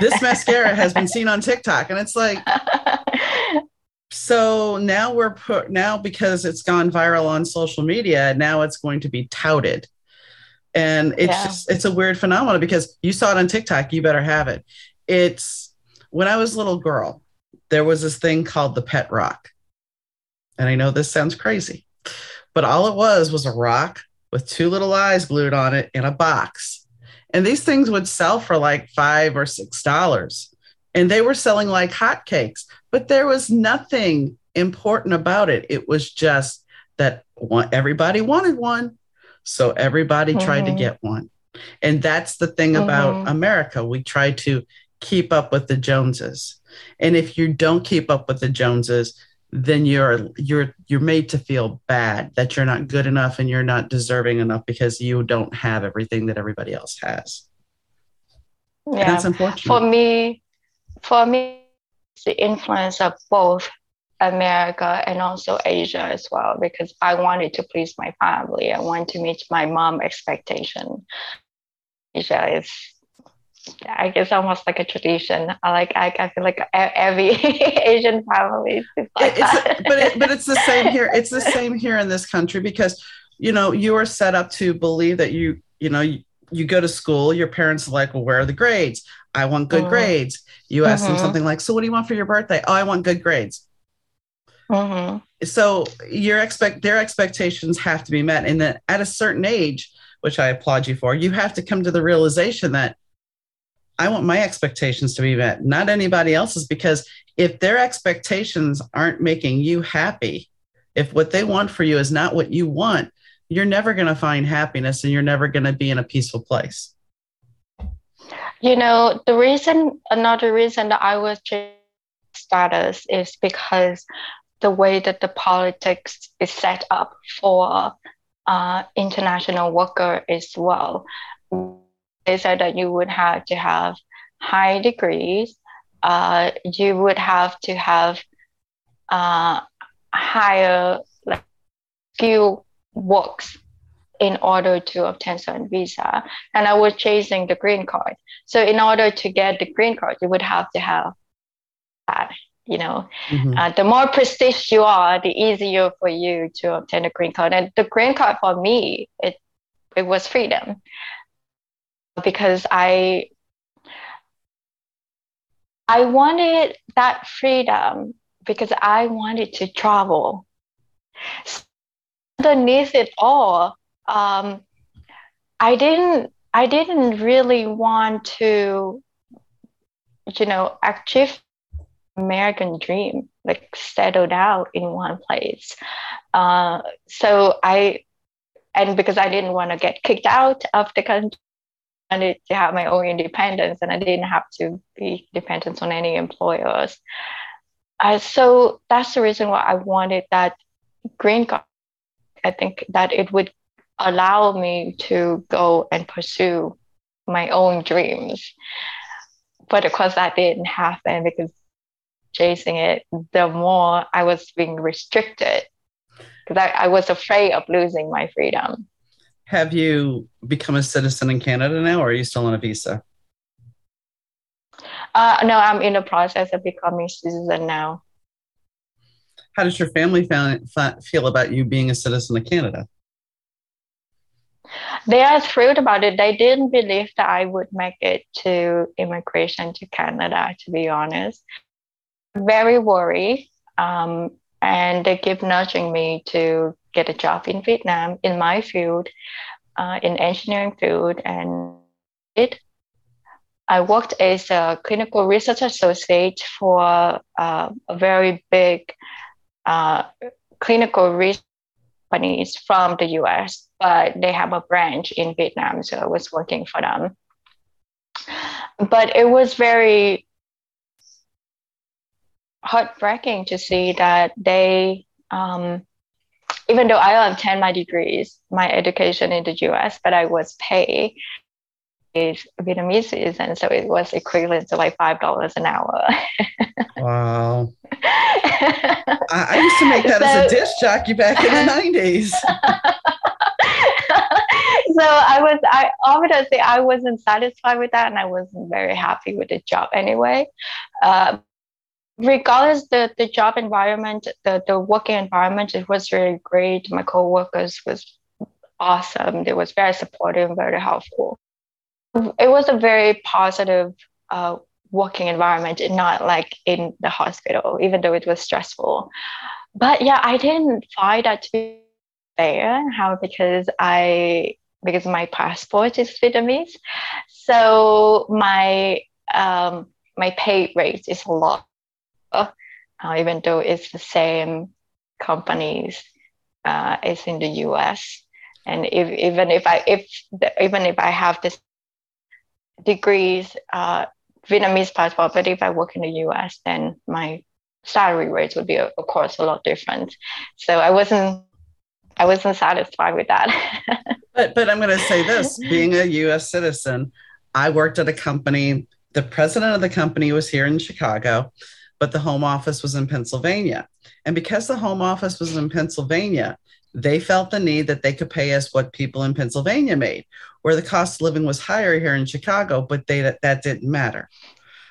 this 0.00 0.20
mascara 0.22 0.74
has 0.74 0.92
been 0.92 1.08
seen 1.08 1.28
on 1.28 1.40
TikTok. 1.40 1.90
And 1.90 1.98
it's 1.98 2.16
like, 2.16 2.38
so 4.16 4.78
now 4.78 5.12
we're 5.12 5.34
put 5.34 5.70
now 5.70 5.98
because 5.98 6.44
it's 6.44 6.62
gone 6.62 6.90
viral 6.90 7.26
on 7.26 7.44
social 7.44 7.82
media, 7.82 8.34
now 8.34 8.62
it's 8.62 8.78
going 8.78 9.00
to 9.00 9.08
be 9.08 9.26
touted. 9.28 9.86
And 10.74 11.14
it's 11.16 11.32
yeah. 11.32 11.44
just, 11.44 11.70
it's 11.70 11.84
a 11.84 11.92
weird 11.92 12.18
phenomenon 12.18 12.60
because 12.60 12.98
you 13.02 13.12
saw 13.12 13.30
it 13.30 13.38
on 13.38 13.46
TikTok, 13.46 13.92
you 13.92 14.02
better 14.02 14.22
have 14.22 14.48
it. 14.48 14.64
It's 15.06 15.74
when 16.10 16.28
I 16.28 16.36
was 16.36 16.54
a 16.54 16.58
little 16.58 16.78
girl, 16.78 17.22
there 17.70 17.84
was 17.84 18.02
this 18.02 18.18
thing 18.18 18.44
called 18.44 18.74
the 18.74 18.82
pet 18.82 19.10
rock. 19.10 19.50
And 20.58 20.68
I 20.68 20.74
know 20.74 20.90
this 20.90 21.10
sounds 21.10 21.34
crazy, 21.34 21.86
but 22.54 22.64
all 22.64 22.88
it 22.88 22.94
was 22.94 23.30
was 23.30 23.46
a 23.46 23.52
rock 23.52 24.00
with 24.32 24.48
two 24.48 24.68
little 24.68 24.92
eyes 24.92 25.26
glued 25.26 25.54
on 25.54 25.74
it 25.74 25.90
in 25.94 26.04
a 26.04 26.12
box 26.12 26.86
and 27.36 27.46
these 27.46 27.62
things 27.62 27.90
would 27.90 28.08
sell 28.08 28.40
for 28.40 28.56
like 28.56 28.88
five 28.88 29.36
or 29.36 29.44
six 29.44 29.82
dollars. 29.82 30.54
And 30.96 31.10
they 31.10 31.20
were 31.20 31.34
selling 31.34 31.68
like 31.68 31.92
hotcakes, 31.92 32.64
but 32.90 33.06
there 33.06 33.26
was 33.26 33.50
nothing 33.50 34.38
important 34.54 35.14
about 35.14 35.50
it. 35.50 35.66
It 35.68 35.86
was 35.86 36.10
just 36.10 36.64
that 36.96 37.24
one, 37.34 37.68
everybody 37.70 38.20
wanted 38.22 38.56
one. 38.56 38.98
So 39.44 39.70
everybody 39.72 40.32
mm-hmm. 40.32 40.44
tried 40.44 40.62
to 40.62 40.68
mm-hmm. 40.68 40.78
get 40.78 40.98
one. 41.02 41.30
And 41.82 42.02
that's 42.02 42.38
the 42.38 42.46
thing 42.48 42.72
mm-hmm. 42.72 42.84
about 42.84 43.28
America. 43.28 43.84
We 43.84 44.02
try 44.02 44.32
to 44.32 44.64
keep 45.00 45.32
up 45.32 45.52
with 45.52 45.68
the 45.68 45.76
Joneses. 45.76 46.60
And 46.98 47.14
if 47.14 47.38
you 47.38 47.52
don't 47.52 47.84
keep 47.84 48.10
up 48.10 48.26
with 48.28 48.40
the 48.40 48.48
Joneses, 48.48 49.14
then 49.52 49.86
you're 49.86 50.28
you're 50.36 50.74
you're 50.88 51.00
made 51.00 51.28
to 51.30 51.38
feel 51.38 51.80
bad 51.86 52.34
that 52.34 52.56
you're 52.56 52.66
not 52.66 52.88
good 52.88 53.06
enough 53.06 53.38
and 53.38 53.48
you're 53.48 53.62
not 53.62 53.88
deserving 53.88 54.40
enough 54.40 54.66
because 54.66 55.00
you 55.00 55.22
don't 55.22 55.54
have 55.54 55.84
everything 55.84 56.26
that 56.26 56.36
everybody 56.36 56.74
else 56.74 56.98
has. 57.02 57.42
Yeah, 58.86 59.00
and 59.00 59.08
that's 59.08 59.24
unfortunate. 59.24 59.66
For 59.66 59.80
me, 59.80 60.42
for 61.02 61.26
me, 61.26 61.62
the 62.24 62.42
influence 62.42 63.00
of 63.00 63.14
both 63.30 63.68
America 64.20 65.02
and 65.06 65.20
also 65.20 65.58
Asia 65.64 66.02
as 66.02 66.26
well 66.30 66.56
because 66.60 66.94
I 67.02 67.14
wanted 67.14 67.52
to 67.54 67.62
please 67.62 67.94
my 67.98 68.14
family. 68.20 68.72
I 68.72 68.80
want 68.80 69.08
to 69.08 69.20
meet 69.20 69.44
my 69.50 69.66
mom 69.66 70.00
expectation. 70.00 71.06
Asia 72.14 72.56
is 72.56 72.70
I 73.86 74.10
guess 74.10 74.32
almost 74.32 74.66
like 74.66 74.78
a 74.78 74.84
tradition. 74.84 75.52
I 75.62 75.70
like 75.70 75.92
I, 75.96 76.14
I 76.18 76.28
feel 76.30 76.44
like 76.44 76.60
every 76.72 77.30
Asian 77.32 78.24
family 78.24 78.84
is 78.96 79.08
like 79.18 79.32
it's 79.32 79.40
that. 79.40 79.80
A, 79.80 79.82
but 79.82 79.98
it, 79.98 80.18
but 80.18 80.30
it's 80.30 80.44
the 80.44 80.60
same 80.66 80.88
here. 80.88 81.10
It's 81.12 81.30
the 81.30 81.40
same 81.52 81.74
here 81.74 81.98
in 81.98 82.08
this 82.08 82.26
country 82.26 82.60
because 82.60 83.02
you 83.38 83.52
know 83.52 83.72
you 83.72 83.96
are 83.96 84.06
set 84.06 84.34
up 84.34 84.50
to 84.52 84.72
believe 84.72 85.18
that 85.18 85.32
you 85.32 85.60
you 85.80 85.90
know 85.90 86.00
you, 86.00 86.22
you 86.52 86.64
go 86.64 86.80
to 86.80 86.88
school. 86.88 87.34
Your 87.34 87.48
parents 87.48 87.88
are 87.88 87.92
like, 87.92 88.14
well, 88.14 88.24
where 88.24 88.40
are 88.40 88.46
the 88.46 88.52
grades? 88.52 89.02
I 89.36 89.44
want 89.44 89.68
good 89.68 89.82
mm-hmm. 89.82 89.90
grades. 89.90 90.42
You 90.68 90.86
ask 90.86 91.04
mm-hmm. 91.04 91.12
them 91.12 91.22
something 91.22 91.44
like, 91.44 91.60
so 91.60 91.72
what 91.72 91.82
do 91.82 91.86
you 91.86 91.92
want 91.92 92.08
for 92.08 92.14
your 92.14 92.26
birthday? 92.26 92.60
Oh, 92.66 92.72
I 92.72 92.82
want 92.82 93.04
good 93.04 93.22
grades. 93.22 93.68
Mm-hmm. 94.68 95.18
So 95.44 95.84
your 96.10 96.38
expect 96.40 96.82
their 96.82 96.98
expectations 96.98 97.78
have 97.78 98.02
to 98.04 98.10
be 98.10 98.22
met, 98.22 98.46
and 98.46 98.60
then 98.60 98.80
at 98.88 99.00
a 99.00 99.06
certain 99.06 99.44
age, 99.44 99.92
which 100.22 100.38
I 100.38 100.48
applaud 100.48 100.88
you 100.88 100.96
for, 100.96 101.14
you 101.14 101.30
have 101.30 101.54
to 101.54 101.62
come 101.62 101.84
to 101.84 101.92
the 101.92 102.02
realization 102.02 102.72
that 102.72 102.96
I 103.98 104.08
want 104.08 104.24
my 104.24 104.42
expectations 104.42 105.14
to 105.14 105.22
be 105.22 105.36
met, 105.36 105.64
not 105.64 105.88
anybody 105.88 106.34
else's, 106.34 106.66
because 106.66 107.08
if 107.36 107.60
their 107.60 107.78
expectations 107.78 108.82
aren't 108.92 109.20
making 109.20 109.60
you 109.60 109.82
happy, 109.82 110.48
If 110.96 111.12
what 111.12 111.30
they 111.30 111.44
want 111.44 111.70
for 111.70 111.84
you 111.84 111.98
is 111.98 112.10
not 112.10 112.34
what 112.34 112.52
you 112.52 112.66
want, 112.66 113.12
you're 113.48 113.66
never 113.66 113.94
going 113.94 114.08
to 114.08 114.16
find 114.16 114.46
happiness 114.46 115.04
and 115.04 115.12
you're 115.12 115.22
never 115.22 115.46
going 115.46 115.64
to 115.64 115.72
be 115.72 115.90
in 115.90 115.98
a 115.98 116.02
peaceful 116.02 116.40
place. 116.40 116.94
You 118.60 118.76
know, 118.76 119.20
the 119.26 119.36
reason, 119.36 120.00
another 120.10 120.52
reason 120.52 120.88
that 120.90 121.02
I 121.02 121.18
was 121.18 121.40
status 122.34 123.06
is 123.08 123.36
because 123.40 124.06
the 124.60 124.70
way 124.70 125.00
that 125.00 125.20
the 125.20 125.28
politics 125.28 126.30
is 126.40 126.50
set 126.50 126.84
up 126.90 127.16
for 127.40 127.92
uh, 128.46 128.82
international 128.96 129.72
worker 129.72 130.24
as 130.28 130.52
well. 130.56 131.06
They 131.50 132.36
said 132.38 132.58
that 132.60 132.76
you 132.76 132.90
would 132.92 133.08
have 133.08 133.44
to 133.46 133.54
have 133.56 133.96
high 134.40 134.80
degrees, 134.80 135.58
uh, 136.02 136.50
you 136.64 136.96
would 136.96 137.18
have 137.18 137.58
to 137.60 137.74
have 137.74 138.22
uh, 139.10 139.60
higher 140.14 140.98
like, 141.26 141.44
skill 142.14 142.64
works 142.94 143.58
in 144.20 144.38
order 144.42 144.80
to 144.80 145.06
obtain 145.06 145.38
certain 145.38 145.68
visa. 145.68 146.24
And 146.54 146.66
I 146.66 146.74
was 146.74 146.94
chasing 146.96 147.46
the 147.46 147.54
green 147.54 147.86
card. 147.86 148.14
So 148.46 148.62
in 148.62 148.80
order 148.80 149.10
to 149.10 149.32
get 149.32 149.58
the 149.58 149.72
green 149.72 149.96
card, 149.96 150.16
you 150.22 150.28
would 150.28 150.42
have 150.42 150.70
to 150.72 150.80
have 150.80 151.12
that. 152.08 152.32
You 152.68 152.78
know, 152.78 153.08
mm-hmm. 153.28 153.56
uh, 153.56 153.70
the 153.70 153.84
more 153.84 154.08
prestige 154.08 154.72
you 154.72 154.82
are, 154.82 155.20
the 155.20 155.30
easier 155.30 155.92
for 156.00 156.08
you 156.08 156.50
to 156.56 156.74
obtain 156.74 157.04
a 157.04 157.10
green 157.10 157.32
card. 157.32 157.52
And 157.52 157.70
the 157.76 157.84
green 157.84 158.12
card 158.12 158.38
for 158.40 158.60
me, 158.60 159.08
it 159.22 159.36
it 159.94 160.02
was 160.02 160.26
freedom 160.26 160.82
because 162.24 162.66
I 162.68 163.28
I 165.86 166.06
wanted 166.06 166.76
that 166.96 167.28
freedom 167.28 168.14
because 168.44 168.72
I 168.82 169.06
wanted 169.06 169.52
to 169.54 169.72
travel. 169.72 170.46
So 171.44 171.62
underneath 172.38 172.94
it 172.94 173.10
all, 173.18 173.76
um, 174.08 174.62
I 175.60 175.76
didn't 175.76 176.32
I 176.52 176.66
didn't 176.66 177.20
really 177.20 177.66
want 177.66 178.24
to, 178.38 179.02
you 180.38 180.46
know, 180.46 180.78
achieve 180.82 181.38
American 182.16 182.78
dream, 182.78 183.28
like 183.44 183.68
settled 183.74 184.32
out 184.32 184.68
in 184.72 184.84
one 184.84 185.18
place. 185.28 185.76
Uh, 186.32 186.80
so 187.08 187.58
I, 187.62 188.04
and 188.74 188.96
because 188.96 189.18
I 189.18 189.28
didn't 189.28 189.52
want 189.52 189.70
to 189.70 189.76
get 189.76 190.02
kicked 190.02 190.26
out 190.26 190.64
of 190.72 190.90
the 190.96 191.02
country, 191.02 191.38
I 192.10 192.18
needed 192.18 192.40
to 192.48 192.54
have 192.54 192.74
my 192.74 192.86
own 192.86 193.06
independence, 193.06 193.80
and 193.82 193.92
I 193.92 193.98
didn't 193.98 194.24
have 194.24 194.44
to 194.60 194.80
be 194.96 195.28
dependent 195.34 195.82
on 195.82 195.92
any 195.92 196.16
employers. 196.16 196.98
Uh, 198.00 198.18
so 198.18 198.80
that's 198.88 199.14
the 199.14 199.22
reason 199.22 199.48
why 199.48 199.60
I 199.60 199.74
wanted 199.74 200.24
that 200.30 200.54
green 201.18 201.46
card. 201.46 201.64
I 202.44 202.52
think 202.52 202.84
that 202.90 203.12
it 203.12 203.32
would 203.32 203.52
allow 203.98 204.52
me 204.52 204.96
to 204.98 205.44
go 205.48 205.88
and 205.90 206.06
pursue 206.06 206.76
my 207.26 207.48
own 207.48 207.82
dreams. 207.82 208.54
But 209.68 209.84
of 209.84 209.92
course, 209.92 210.14
that 210.14 210.36
didn't 210.36 210.66
happen 210.66 211.24
because 211.24 211.52
chasing 212.32 212.76
it, 212.76 213.04
the 213.32 213.48
more 213.48 214.04
I 214.12 214.24
was 214.24 214.52
being 214.52 214.76
restricted 214.76 215.64
because 216.46 216.62
I, 216.62 216.68
I 216.84 216.88
was 216.88 217.10
afraid 217.10 217.52
of 217.52 217.64
losing 217.68 218.10
my 218.10 218.30
freedom. 218.34 218.86
Have 219.46 219.72
you 219.72 220.28
become 220.46 220.76
a 220.76 220.82
citizen 220.82 221.30
in 221.30 221.40
Canada 221.40 221.80
now, 221.80 222.00
or 222.00 222.08
are 222.08 222.12
you 222.12 222.24
still 222.24 222.46
on 222.46 222.54
a 222.54 222.58
visa? 222.58 223.02
Uh, 225.14 225.38
no, 225.44 225.56
I'm 225.56 225.80
in 225.82 225.94
the 225.94 226.02
process 226.02 226.50
of 226.52 226.62
becoming 226.62 227.06
a 227.06 227.08
citizen 227.08 227.66
now. 227.66 228.02
How 229.54 229.64
does 229.64 229.78
your 229.78 229.88
family 229.90 230.28
feel 231.02 231.26
about 231.26 231.52
you 231.52 231.64
being 231.64 231.90
a 231.90 231.94
citizen 231.94 232.36
of 232.36 232.44
Canada? 232.44 232.86
They 235.06 235.22
are 235.22 235.40
thrilled 235.40 235.78
about 235.78 236.02
it. 236.02 236.16
They 236.16 236.36
didn't 236.36 236.70
believe 236.70 237.10
that 237.16 237.28
I 237.28 237.44
would 237.44 237.68
make 237.70 237.96
it 238.00 238.24
to 238.38 238.86
immigration 238.98 239.72
to 239.74 239.86
Canada, 239.86 240.56
to 240.64 240.70
be 240.70 240.88
honest 240.88 241.42
very 242.36 242.78
worried 242.78 243.48
um, 243.78 244.30
and 244.62 245.04
they 245.04 245.16
keep 245.16 245.42
nudging 245.42 245.92
me 245.92 246.22
to 246.26 246.76
get 246.92 247.08
a 247.08 247.14
job 247.14 247.48
in 247.48 247.62
Vietnam 247.62 248.18
in 248.22 248.38
my 248.38 248.60
field, 248.60 249.08
uh, 249.76 250.00
in 250.02 250.16
engineering 250.16 250.74
field, 250.78 251.20
and 251.24 251.76
it. 252.34 252.58
I 253.68 253.80
worked 253.80 254.14
as 254.20 254.48
a 254.50 254.78
clinical 254.84 255.26
research 255.26 255.60
associate 255.60 256.40
for 256.58 256.80
uh, 256.80 257.70
a 257.88 257.96
very 257.96 258.44
big 258.48 258.92
uh, 259.66 260.04
clinical 260.60 261.12
research 261.12 261.42
companies 262.12 262.56
from 262.56 262.96
the 263.00 263.06
US, 263.20 263.65
but 263.78 264.20
they 264.20 264.32
have 264.32 264.52
a 264.52 264.60
branch 264.60 265.12
in 265.12 265.34
Vietnam, 265.34 265.82
so 265.82 265.98
I 265.98 266.06
was 266.06 266.32
working 266.32 266.66
for 266.66 266.80
them. 266.80 267.16
But 268.78 269.16
it 269.16 269.28
was 269.28 269.54
very 269.54 270.26
heartbreaking 272.64 273.46
to 273.46 273.58
see 273.58 273.92
that 273.92 274.32
they, 274.36 275.06
um, 275.30 275.82
even 276.68 276.88
though 276.88 276.96
I 276.96 277.28
obtained 277.28 277.60
my 277.60 277.72
degrees, 277.72 278.38
my 278.50 278.70
education 278.70 279.32
in 279.32 279.44
the 279.44 279.56
US, 279.68 280.00
but 280.02 280.12
I 280.12 280.26
was 280.26 280.54
paid 280.54 281.16
is 282.16 282.46
Vietnamese 282.62 283.36
and 283.38 283.58
so 283.58 283.66
it 283.68 283.86
was 283.86 284.12
equivalent 284.14 284.68
to 284.68 284.76
like 284.76 284.96
five 284.96 285.20
dollars 285.20 285.52
an 285.56 285.66
hour. 285.66 286.02
wow! 286.96 287.68
I, 287.92 289.18
I, 289.30 289.60
used 289.60 289.78
to 289.78 289.88
make 289.88 290.06
that 290.06 290.20
so, 290.20 290.26
as 290.26 290.52
a 290.52 290.56
disc 290.56 290.72
jockey 290.80 291.12
back 291.12 291.38
in 291.44 291.52
the 291.52 291.64
nineties. 291.66 292.34
so 294.98 295.04
I 295.04 295.40
was, 295.42 295.58
I 295.64 295.90
obviously 296.04 296.60
I 296.60 296.80
wasn't 296.80 297.20
satisfied 297.20 297.78
with 297.78 297.90
that, 297.92 298.08
and 298.08 298.18
I 298.18 298.26
wasn't 298.26 298.70
very 298.70 298.94
happy 298.94 299.36
with 299.36 299.48
the 299.48 299.62
job 299.66 299.88
anyway. 299.94 300.48
Uh, 301.02 301.38
regardless 302.18 302.88
the 302.88 303.10
the 303.18 303.28
job 303.28 303.54
environment 303.56 304.26
the 304.44 304.62
the 304.66 304.78
working 304.78 305.16
environment 305.16 305.74
it 305.74 305.88
was 305.88 306.12
really 306.12 306.40
great. 306.42 306.90
My 306.90 307.02
co-workers 307.02 307.80
was 307.86 308.18
awesome. 308.80 309.44
They 309.44 309.52
was 309.52 309.72
very 309.72 309.92
supportive 309.92 310.48
and 310.50 310.56
very 310.56 310.80
helpful. 310.80 311.38
It 312.38 312.48
was 312.48 312.68
a 312.68 312.78
very 312.78 313.20
positive 313.24 313.92
uh, 314.30 314.56
working 314.90 315.28
environment 315.28 315.80
not 315.90 316.24
like 316.24 316.56
in 316.66 316.94
the 317.00 317.10
hospital 317.10 317.78
even 317.82 318.00
though 318.00 318.14
it 318.14 318.26
was 318.26 318.40
stressful. 318.40 319.10
But 319.74 320.02
yeah 320.02 320.20
i 320.22 320.36
didn't 320.38 320.86
find 320.94 321.24
that 321.26 321.42
to 321.42 321.50
be 321.52 321.80
fair. 322.36 322.90
How? 322.92 323.16
Because 323.20 323.68
i 323.78 324.54
because 324.86 325.06
my 325.06 325.26
passport 325.26 325.98
is 325.98 326.18
vietnamese 326.22 326.76
so 327.28 328.26
my 328.30 329.00
um 329.34 329.86
my 330.16 330.30
pay 330.38 330.72
rate 330.76 331.04
is 331.08 331.26
a 331.26 331.32
lot 331.32 331.66
uh, 332.32 333.14
even 333.18 333.40
though 333.44 333.60
it's 333.60 333.90
the 333.92 333.98
same 333.98 334.70
companies 335.20 336.02
uh, 336.64 336.96
as 337.02 337.26
in 337.26 337.38
the 337.38 337.48
US. 337.66 338.22
And 338.66 338.86
if, 338.86 339.10
even 339.10 339.50
if 339.50 339.66
I 339.66 339.84
if 339.86 340.08
the, 340.32 340.52
even 340.62 340.82
if 340.86 340.98
I 340.98 341.10
have 341.10 341.40
this 341.42 341.58
degrees 342.84 343.56
uh, 343.72 344.06
Vietnamese 344.48 344.94
passport, 344.94 345.32
but 345.34 345.46
if 345.46 345.62
I 345.62 345.70
work 345.70 345.96
in 345.96 346.02
the 346.02 346.26
US, 346.26 346.60
then 346.64 347.00
my 347.06 347.42
salary 347.84 348.28
rates 348.28 348.56
would 348.56 348.66
be 348.66 348.78
of 348.78 349.06
course 349.06 349.38
a 349.38 349.44
lot 349.44 349.64
different. 349.64 350.16
So 350.56 350.78
I 350.78 350.90
wasn't 350.90 351.45
I 352.16 352.24
wasn't 352.24 352.56
satisfied 352.56 353.14
with 353.14 353.28
that. 353.28 353.48
but 354.34 354.54
but 354.54 354.70
I'm 354.70 354.78
going 354.78 354.90
to 354.90 355.04
say 355.04 355.22
this: 355.22 355.58
being 355.58 355.94
a 355.94 356.04
U.S. 356.04 356.50
citizen, 356.50 357.12
I 357.54 357.70
worked 357.70 357.98
at 357.98 358.08
a 358.08 358.12
company. 358.12 358.86
The 359.12 359.22
president 359.22 359.74
of 359.74 359.80
the 359.80 359.88
company 359.88 360.32
was 360.32 360.48
here 360.48 360.66
in 360.66 360.78
Chicago, 360.78 361.52
but 361.98 362.12
the 362.12 362.18
home 362.18 362.44
office 362.44 362.82
was 362.82 362.94
in 362.94 363.06
Pennsylvania. 363.06 363.88
And 364.24 364.34
because 364.34 364.66
the 364.66 364.76
home 364.76 365.00
office 365.00 365.40
was 365.40 365.56
in 365.56 365.70
Pennsylvania, 365.70 366.58
they 366.92 367.20
felt 367.20 367.50
the 367.50 367.60
need 367.60 367.86
that 367.86 368.02
they 368.02 368.12
could 368.12 368.30
pay 368.30 368.54
us 368.54 368.72
what 368.72 368.92
people 368.92 369.22
in 369.22 369.34
Pennsylvania 369.34 369.96
made, 369.96 370.24
where 370.62 370.76
the 370.76 370.82
cost 370.82 371.16
of 371.16 371.24
living 371.24 371.44
was 371.44 371.60
higher 371.60 371.98
here 372.00 372.14
in 372.14 372.26
Chicago, 372.26 372.82
but 372.82 373.06
they 373.06 373.20
that, 373.20 373.40
that 373.42 373.62
didn't 373.62 373.90
matter. 373.90 374.28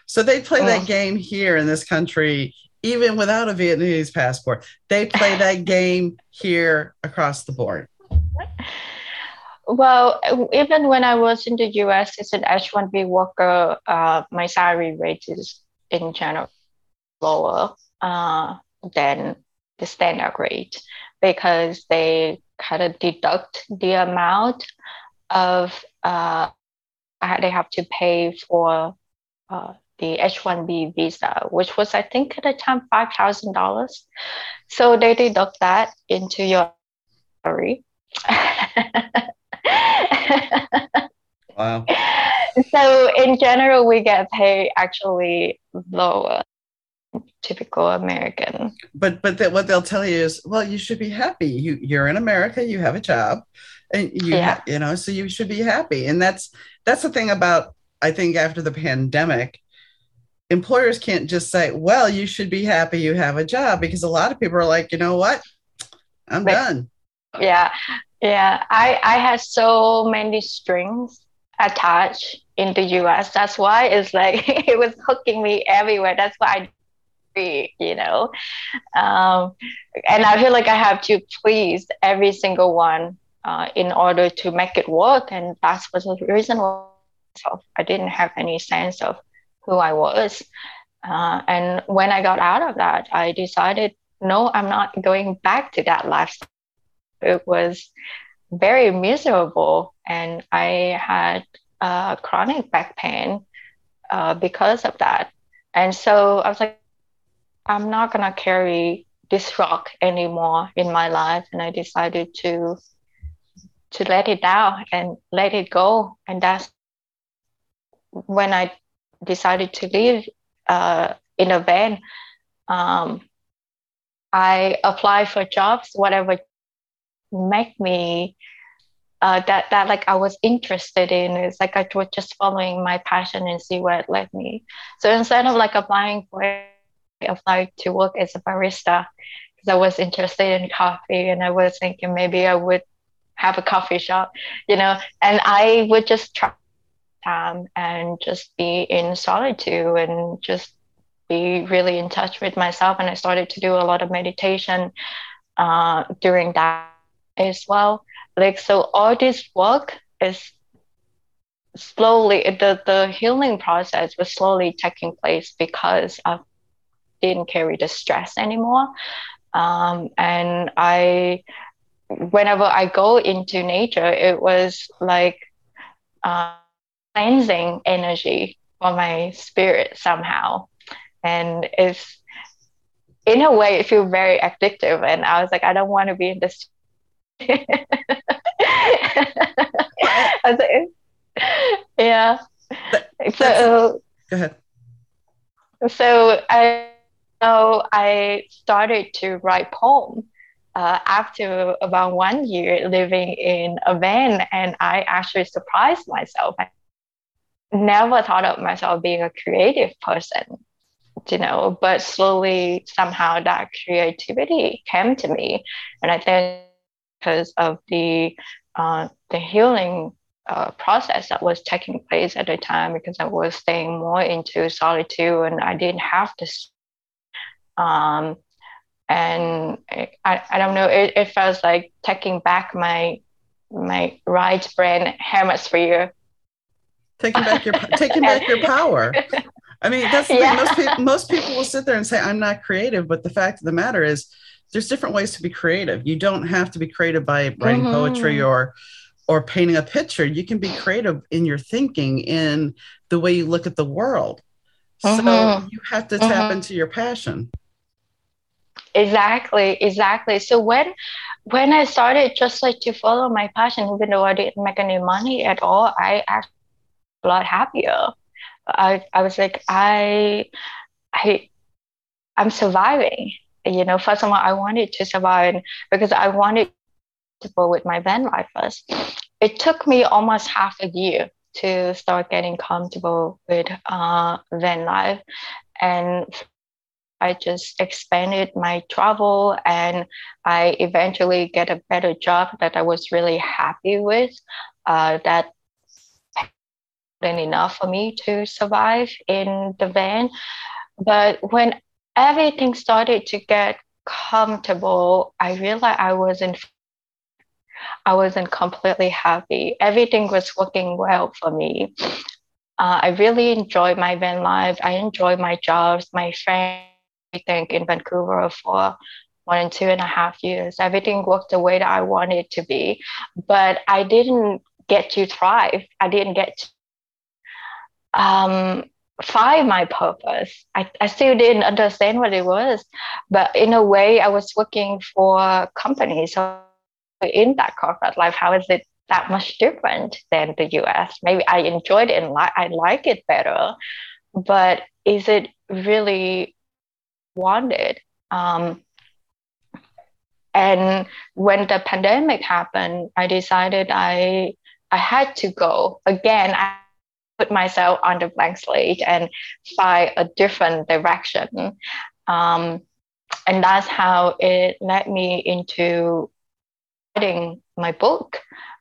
So 0.05 0.21
they 0.23 0.41
play 0.41 0.61
oh. 0.61 0.65
that 0.65 0.87
game 0.87 1.15
here 1.15 1.57
in 1.57 1.65
this 1.65 1.83
country, 1.83 2.55
even 2.85 3.17
without 3.17 3.49
a 3.49 3.53
Vietnamese 3.53 4.13
passport. 4.13 4.65
They 4.89 5.07
play 5.07 5.37
that 5.37 5.65
game 5.65 6.17
here 6.29 6.95
across 7.03 7.43
the 7.43 7.51
board. 7.51 7.87
Well, 9.67 10.21
even 10.53 10.87
when 10.87 11.03
I 11.03 11.15
was 11.15 11.47
in 11.47 11.55
the 11.55 11.65
US 11.83 12.19
as 12.19 12.33
an 12.33 12.43
H-1B 12.47 13.07
worker, 13.07 13.77
uh, 13.87 14.23
my 14.31 14.45
salary 14.45 14.95
rate 14.97 15.25
is 15.27 15.59
in 15.89 16.13
general 16.13 16.49
lower 17.19 17.73
uh, 18.01 18.57
than 18.93 19.35
the 19.79 19.85
standard 19.87 20.33
rate 20.37 20.79
because 21.21 21.85
they 21.89 22.41
kind 22.59 22.83
of 22.83 22.99
deduct 22.99 23.65
the 23.69 23.93
amount 23.93 24.65
of 25.31 25.83
uh, 26.03 26.49
they 27.41 27.49
have 27.49 27.69
to 27.71 27.83
pay 27.89 28.37
for 28.47 28.95
uh, 29.49 29.73
the 29.99 30.13
H-1B 30.15 30.95
visa, 30.95 31.47
which 31.51 31.77
was 31.77 31.93
I 31.93 32.01
think 32.01 32.37
at 32.37 32.43
the 32.43 32.53
time 32.53 32.87
five 32.89 33.09
thousand 33.17 33.53
dollars. 33.53 34.05
So 34.69 34.97
they 34.97 35.15
deduct 35.15 35.59
that 35.61 35.93
into 36.09 36.43
your 36.43 36.71
salary. 37.43 37.83
wow. 41.57 41.85
So 42.71 43.11
in 43.17 43.37
general, 43.37 43.85
we 43.85 44.01
get 44.01 44.31
paid 44.31 44.71
actually 44.77 45.59
lower 45.91 46.41
typical 47.41 47.87
American. 47.89 48.75
But 48.93 49.21
but 49.21 49.37
that 49.39 49.51
what 49.51 49.67
they'll 49.67 49.81
tell 49.81 50.05
you 50.05 50.15
is, 50.15 50.41
well, 50.45 50.63
you 50.63 50.77
should 50.77 50.99
be 50.99 51.09
happy. 51.09 51.47
You 51.47 51.77
you're 51.81 52.07
in 52.07 52.17
America, 52.17 52.63
you 52.63 52.79
have 52.79 52.95
a 52.95 53.01
job, 53.01 53.39
and 53.93 54.11
you 54.13 54.35
Yeah. 54.35 54.61
you 54.67 54.79
know, 54.79 54.95
so 54.95 55.11
you 55.11 55.27
should 55.29 55.49
be 55.49 55.59
happy. 55.59 56.05
And 56.07 56.21
that's 56.21 56.49
that's 56.85 57.01
the 57.01 57.09
thing 57.09 57.29
about 57.29 57.75
I 58.01 58.11
think 58.11 58.35
after 58.37 58.61
the 58.61 58.71
pandemic, 58.71 59.59
employers 60.55 60.97
can't 61.07 61.29
just 61.29 61.47
say, 61.55 61.65
well, 61.71 62.07
you 62.09 62.25
should 62.33 62.49
be 62.49 62.63
happy 62.65 62.99
you 62.99 63.13
have 63.15 63.37
a 63.37 63.45
job 63.45 63.81
because 63.81 64.03
a 64.03 64.09
lot 64.19 64.31
of 64.31 64.39
people 64.39 64.57
are 64.57 64.65
like, 64.77 64.91
you 64.91 64.97
know 64.97 65.15
what, 65.17 65.41
I'm 66.27 66.45
Right. 66.45 66.53
done. 66.53 66.89
Yeah, 67.39 67.69
yeah. 68.21 68.63
I 68.69 68.99
I 69.03 69.15
had 69.27 69.39
so 69.41 70.05
many 70.17 70.41
strings 70.41 71.21
attached 71.59 72.37
in 72.57 72.73
the 72.73 72.83
U.S. 73.01 73.31
That's 73.37 73.57
why 73.57 73.85
it's 73.95 74.13
like 74.13 74.47
it 74.73 74.77
was 74.79 74.93
hooking 75.07 75.43
me 75.43 75.63
everywhere. 75.67 76.15
That's 76.17 76.35
why 76.39 76.49
I 76.57 76.69
you 77.79 77.95
know. 77.95 78.31
Um, 78.95 79.55
and 80.09 80.23
I 80.23 80.41
feel 80.41 80.51
like 80.51 80.67
I 80.67 80.75
have 80.75 81.01
to 81.09 81.19
please 81.41 81.87
every 82.01 82.31
single 82.31 82.73
one 82.75 83.17
uh, 83.43 83.67
in 83.75 83.91
order 83.91 84.29
to 84.41 84.51
make 84.51 84.77
it 84.77 84.87
work. 84.89 85.31
And 85.31 85.55
that 85.61 85.83
was 85.93 86.03
the 86.05 86.33
reason 86.33 86.57
why 86.57 86.87
I 87.77 87.83
didn't 87.83 88.09
have 88.09 88.31
any 88.37 88.59
sense 88.59 89.01
of 89.01 89.17
who 89.65 89.75
I 89.75 89.93
was. 89.93 90.43
Uh, 91.03 91.41
and 91.47 91.83
when 91.87 92.11
I 92.11 92.21
got 92.21 92.39
out 92.39 92.61
of 92.69 92.75
that, 92.77 93.07
I 93.11 93.31
decided, 93.31 93.95
no, 94.21 94.51
I'm 94.53 94.69
not 94.69 95.01
going 95.01 95.35
back 95.43 95.73
to 95.73 95.83
that 95.83 96.07
lifestyle. 96.07 96.49
It 97.21 97.43
was 97.47 97.89
very 98.51 98.91
miserable, 98.91 99.93
and 100.07 100.43
I 100.51 100.99
had 101.01 101.45
uh, 101.81 102.15
chronic 102.17 102.71
back 102.71 102.95
pain 102.97 103.45
uh, 104.11 104.33
because 104.35 104.85
of 104.85 104.97
that. 104.99 105.31
And 105.73 105.93
so 105.95 106.39
I 106.39 106.49
was 106.49 106.59
like, 106.59 106.79
I'm 107.65 107.89
not 107.89 108.11
gonna 108.11 108.33
carry 108.33 109.05
this 109.29 109.57
rock 109.59 109.89
anymore 110.01 110.69
in 110.75 110.91
my 110.91 111.07
life, 111.09 111.45
and 111.51 111.61
I 111.61 111.71
decided 111.71 112.33
to 112.41 112.77
to 113.91 114.03
let 114.05 114.27
it 114.27 114.41
down 114.41 114.85
and 114.91 115.17
let 115.31 115.53
it 115.53 115.69
go. 115.69 116.17
And 116.27 116.41
that's 116.41 116.71
when 118.11 118.53
I 118.53 118.71
decided 119.23 119.73
to 119.73 119.87
live 119.87 120.25
uh, 120.67 121.13
in 121.37 121.51
a 121.51 121.59
van. 121.59 121.99
Um, 122.67 123.21
I 124.33 124.77
applied 124.83 125.29
for 125.29 125.45
jobs, 125.45 125.91
whatever 125.93 126.37
make 127.31 127.79
me 127.79 128.35
uh, 129.21 129.41
that 129.47 129.65
that 129.71 129.87
like 129.87 130.07
I 130.07 130.15
was 130.15 130.37
interested 130.41 131.11
in. 131.11 131.31
It's 131.31 131.59
like 131.59 131.75
I 131.75 131.87
was 131.95 132.07
just 132.13 132.35
following 132.35 132.83
my 132.83 132.99
passion 133.05 133.47
and 133.47 133.61
see 133.61 133.79
where 133.79 133.99
it 133.99 134.09
led 134.09 134.29
me. 134.33 134.63
So 134.99 135.09
instead 135.09 135.45
of 135.45 135.55
like 135.55 135.75
applying 135.75 136.27
for 136.29 136.43
I 136.43 136.67
applied 137.27 137.71
to 137.79 137.91
work 137.93 138.13
as 138.19 138.35
a 138.35 138.41
barista 138.41 139.07
because 139.55 139.69
I 139.69 139.75
was 139.75 139.99
interested 139.99 140.61
in 140.61 140.69
coffee 140.69 141.29
and 141.29 141.43
I 141.43 141.51
was 141.51 141.77
thinking 141.79 142.13
maybe 142.13 142.45
I 142.45 142.55
would 142.55 142.83
have 143.35 143.57
a 143.57 143.61
coffee 143.61 143.99
shop, 143.99 144.31
you 144.67 144.75
know, 144.75 144.97
and 145.21 145.39
I 145.43 145.87
would 145.89 146.07
just 146.07 146.35
try 146.35 146.51
time 147.25 147.67
and 147.75 148.19
just 148.23 148.55
be 148.57 148.83
in 148.83 149.15
solitude 149.15 149.97
and 149.97 150.41
just 150.43 150.73
be 151.29 151.65
really 151.69 151.97
in 151.99 152.09
touch 152.09 152.41
with 152.41 152.57
myself. 152.57 152.97
And 152.99 153.09
I 153.09 153.15
started 153.15 153.49
to 153.51 153.61
do 153.61 153.73
a 153.73 153.85
lot 153.85 154.01
of 154.03 154.11
meditation 154.11 154.91
uh, 155.57 156.03
during 156.21 156.53
that 156.53 156.89
as 157.37 157.65
well. 157.67 158.03
Like 158.37 158.59
so, 158.59 158.89
all 158.93 159.15
this 159.17 159.49
work 159.55 159.99
is 160.21 160.51
slowly 161.75 162.43
the 162.59 162.79
the 162.85 163.07
healing 163.07 163.57
process 163.57 164.17
was 164.17 164.33
slowly 164.33 164.75
taking 164.77 165.15
place 165.23 165.55
because 165.57 166.19
I 166.25 166.39
didn't 167.21 167.49
carry 167.49 167.77
the 167.77 167.87
stress 167.87 168.37
anymore, 168.37 168.87
um, 169.53 170.09
and 170.17 170.71
I 170.77 171.43
whenever 172.09 172.63
I 172.63 172.85
go 172.87 173.17
into 173.17 173.63
nature, 173.63 174.05
it 174.05 174.41
was 174.41 174.87
like 174.99 175.39
uh, 176.23 176.57
cleansing 177.15 177.81
energy 177.85 178.57
for 178.79 178.93
my 178.93 179.31
spirit 179.31 179.97
somehow, 179.97 180.67
and 181.23 181.67
it's 181.77 182.21
in 183.25 183.41
a 183.41 183.51
way 183.51 183.79
it 183.79 183.87
feels 183.87 184.11
very 184.11 184.39
addictive. 184.39 185.03
And 185.07 185.25
I 185.25 185.41
was 185.41 185.51
like, 185.51 185.63
I 185.63 185.73
don't 185.73 185.89
want 185.89 186.09
to 186.09 186.15
be 186.15 186.29
in 186.29 186.39
this. 186.39 186.67
I 187.41 187.65
was 190.45 190.59
like, 190.59 190.89
yeah. 191.97 192.37
So 193.35 194.01
Go 194.29 194.35
ahead. 194.37 194.55
so 195.87 196.41
I 196.49 196.89
so 197.41 197.83
I 197.91 198.43
started 198.49 199.13
to 199.15 199.37
write 199.37 199.71
poem 199.71 200.23
uh, 200.75 200.99
after 201.05 201.75
about 201.81 202.13
one 202.15 202.47
year 202.47 202.87
living 202.89 203.29
in 203.33 203.77
a 203.85 203.97
van, 203.97 204.45
and 204.51 204.75
I 204.79 205.01
actually 205.07 205.45
surprised 205.45 206.07
myself. 206.07 206.55
I 206.59 206.67
never 207.71 208.21
thought 208.21 208.45
of 208.45 208.61
myself 208.61 209.01
being 209.01 209.21
a 209.21 209.31
creative 209.43 209.91
person, 210.01 210.43
you 211.29 211.37
know, 211.37 211.77
but 211.81 212.01
slowly 212.01 212.85
somehow 212.87 213.41
that 213.41 213.69
creativity 213.85 214.83
came 214.89 215.15
to 215.17 215.27
me, 215.27 215.63
and 216.01 216.11
I 216.11 216.19
think 216.19 216.63
because 217.19 217.53
of 217.57 217.79
the 217.87 218.35
uh, 218.75 219.07
the 219.29 219.39
healing 219.39 220.11
uh, 220.47 220.71
process 220.71 221.29
that 221.29 221.41
was 221.41 221.61
taking 221.63 222.03
place 222.09 222.35
at 222.35 222.47
the 222.47 222.57
time 222.57 222.93
because 222.93 223.17
I 223.19 223.25
was 223.25 223.55
staying 223.55 223.99
more 223.99 224.21
into 224.21 224.69
solitude 224.69 225.45
and 225.45 225.59
I 225.59 225.75
didn't 225.75 226.01
have 226.01 226.33
this. 226.39 226.71
Um, 227.77 228.37
and 229.09 229.77
I, 229.89 230.41
I 230.49 230.57
don't 230.57 230.75
know, 230.75 230.87
it, 230.87 231.13
it 231.15 231.29
felt 231.29 231.63
like 231.63 231.93
taking 232.03 232.39
back 232.39 232.73
my 232.73 233.21
my 233.71 234.19
right 234.25 234.67
brain 234.75 235.13
hemisphere. 235.19 236.13
Taking 237.19 237.43
back 237.43 237.65
your 237.65 237.73
taking 237.95 238.23
back 238.23 238.47
your 238.47 238.61
power. 238.61 239.15
I 239.81 239.89
mean, 239.89 240.09
that's 240.09 240.27
the 240.27 240.35
Yeah. 240.35 240.49
thing. 240.49 240.57
Most 240.57 240.75
people, 240.75 241.03
most 241.03 241.29
people 241.29 241.55
will 241.55 241.63
sit 241.63 241.85
there 241.85 241.95
and 241.95 242.05
say, 242.05 242.19
"I'm 242.19 242.39
not 242.39 242.63
creative," 242.63 243.07
but 243.07 243.23
the 243.23 243.29
fact 243.29 243.61
of 243.61 243.65
the 243.65 243.71
matter 243.71 244.03
is, 244.03 244.27
there's 244.71 244.89
different 244.89 245.15
ways 245.15 245.33
to 245.35 245.41
be 245.41 245.49
creative. 245.49 246.05
You 246.05 246.17
don't 246.17 246.47
have 246.47 246.71
to 246.71 246.79
be 246.79 246.87
creative 246.87 247.25
by 247.25 247.55
writing 247.59 247.85
Mhm. 247.85 247.91
poetry 247.91 248.41
or 248.41 248.73
or 249.27 249.41
painting 249.41 249.75
a 249.75 249.81
picture. 249.81 250.25
You 250.25 250.45
can 250.45 250.59
be 250.59 250.69
creative 250.69 251.21
in 251.31 251.45
your 251.45 251.57
thinking, 251.57 252.19
in 252.19 252.75
the 253.09 253.19
way 253.19 253.33
you 253.33 253.45
look 253.47 253.65
at 253.65 253.75
the 253.75 253.85
world. 253.85 254.41
So 254.99 255.21
Mhm. 255.21 255.71
you 255.71 255.79
have 255.89 256.07
to 256.09 256.19
tap 256.19 256.49
Mhm. 256.49 256.51
into 256.51 256.73
your 256.75 256.87
passion. 256.87 257.49
Exactly, 258.93 259.77
exactly. 259.81 260.39
So 260.39 260.59
when 260.59 260.93
when 261.45 261.73
I 261.73 261.83
started 261.85 262.33
just 262.35 262.63
like 262.63 262.79
to 262.81 262.93
follow 262.93 263.29
my 263.29 263.49
passion, 263.55 263.89
even 263.93 264.09
though 264.09 264.23
I 264.25 264.33
didn't 264.33 264.63
make 264.63 264.79
any 264.79 264.97
money 264.99 265.43
at 265.45 265.61
all, 265.61 265.93
I 265.97 266.23
actually 266.27 266.51
a 267.25 267.29
lot 267.29 267.45
happier. 267.45 268.13
I 268.67 269.05
I 269.13 269.23
was 269.23 269.37
like 269.39 269.63
I 269.69 270.45
I 271.13 271.49
I'm 272.37 272.51
surviving. 272.51 273.33
You 273.65 273.85
know, 273.85 273.97
first 273.99 274.23
of 274.23 274.29
all, 274.29 274.35
I 274.35 274.53
wanted 274.53 274.93
to 274.93 275.05
survive 275.05 275.55
because 275.91 276.11
I 276.13 276.29
wanted 276.29 276.69
to 276.71 276.87
go 276.87 277.07
with 277.07 277.85
my 277.85 277.99
van 277.99 278.23
life 278.23 278.47
first. 278.55 278.91
It 279.41 279.59
took 279.59 279.87
me 279.87 280.03
almost 280.03 280.47
half 280.49 280.75
a 280.81 280.87
year 280.87 281.29
to 281.57 281.93
start 281.95 282.29
getting 282.29 282.57
comfortable 282.57 283.39
with 283.47 283.67
uh, 283.87 284.37
van 284.53 284.85
life, 284.85 285.21
and 285.81 286.25
I 287.21 287.33
just 287.33 287.79
expanded 287.79 288.51
my 288.55 288.83
travel, 288.89 289.57
and 289.65 290.05
I 290.45 290.75
eventually 290.79 291.47
get 291.47 291.69
a 291.69 291.81
better 291.89 292.13
job 292.13 292.49
that 292.59 292.75
I 292.75 292.83
was 292.83 293.11
really 293.11 293.37
happy 293.37 293.99
with. 293.99 294.31
Uh, 294.85 295.19
that 295.25 295.47
than 297.25 297.39
enough 297.39 297.77
for 297.77 297.87
me 297.87 298.15
to 298.25 298.45
survive 298.45 299.09
in 299.27 299.75
the 299.79 299.87
van. 299.87 300.29
But 300.97 301.39
when 301.51 301.75
everything 302.15 302.73
started 302.75 303.25
to 303.27 303.39
get 303.39 303.77
comfortable, 304.05 305.33
I 305.39 305.55
realized 305.55 305.99
I 305.99 306.13
wasn't 306.13 306.57
I 308.05 308.13
wasn't 308.15 308.51
completely 308.51 309.09
happy. 309.09 309.75
Everything 309.79 310.27
was 310.29 310.55
working 310.57 310.97
well 310.97 311.33
for 311.39 311.51
me. 311.51 311.93
Uh, 312.77 312.99
I 313.01 313.09
really 313.19 313.51
enjoyed 313.51 313.97
my 313.97 314.15
van 314.15 314.43
life. 314.43 314.77
I 314.83 314.93
enjoyed 314.93 315.39
my 315.39 315.57
jobs, 315.61 316.09
my 316.13 316.31
friends, 316.31 316.85
everything 317.33 317.67
in 317.69 317.85
Vancouver 317.85 318.49
for 318.49 318.95
more 319.47 319.55
than 319.55 319.69
two 319.69 319.85
and 319.85 320.01
a 320.01 320.05
half 320.05 320.43
years. 320.43 320.77
Everything 320.79 321.25
worked 321.25 321.51
the 321.51 321.59
way 321.59 321.79
that 321.79 321.87
I 321.87 322.01
wanted 322.01 322.37
it 322.37 322.51
to 322.51 322.63
be, 322.63 323.01
but 323.47 323.79
I 323.87 324.03
didn't 324.03 324.61
get 324.87 325.11
to 325.11 325.25
thrive. 325.25 325.83
I 325.99 326.09
didn't 326.09 326.33
get 326.33 326.57
to 326.57 326.69
um, 328.15 328.83
find 329.23 329.67
my 329.67 329.85
purpose. 329.85 330.65
I, 330.75 330.89
I 330.99 331.07
still 331.07 331.37
didn't 331.37 331.63
understand 331.63 332.19
what 332.19 332.33
it 332.33 332.45
was, 332.45 332.83
but 333.29 333.55
in 333.55 333.73
a 333.73 333.83
way, 333.83 334.19
I 334.19 334.29
was 334.29 334.53
working 334.55 335.01
for 335.13 335.69
companies. 335.75 336.33
So 336.33 336.59
in 337.21 337.55
that 337.57 337.75
corporate 337.79 338.17
life, 338.17 338.33
how 338.33 338.53
is 338.53 338.65
it 338.69 338.85
that 339.09 339.29
much 339.29 339.57
different 339.57 339.73
than 339.85 340.07
the 340.11 340.21
US? 340.31 341.19
Maybe 341.23 341.45
I 341.47 341.59
enjoyed 341.59 341.83
it 341.83 341.91
and 341.93 342.33
li- 342.33 342.33
I 342.55 342.67
like 342.67 343.07
it 343.07 343.23
better, 343.27 343.73
but 344.33 344.81
is 345.05 345.27
it 345.27 345.47
really 345.69 346.55
wanted? 347.35 347.99
Um, 348.31 348.81
and 350.53 351.07
when 351.33 351.67
the 351.67 351.81
pandemic 351.85 352.41
happened, 352.41 353.09
I 353.15 353.27
decided 353.27 353.87
I 353.91 354.53
I 354.91 354.97
had 354.97 355.35
to 355.37 355.51
go 355.51 356.01
again. 356.05 356.53
I 356.55 356.77
put 357.37 357.51
myself 357.51 357.99
on 358.03 358.19
the 358.19 358.29
blank 358.29 358.57
slate 358.57 359.01
and 359.05 359.29
find 359.75 360.11
a 360.17 360.25
different 360.35 360.87
direction. 360.87 361.77
Um, 362.27 362.81
and 363.47 363.63
that's 363.63 363.87
how 363.87 364.35
it 364.39 364.77
led 364.81 365.07
me 365.07 365.41
into 365.45 366.29
writing 367.15 367.61
my 367.77 367.91
book 367.91 368.39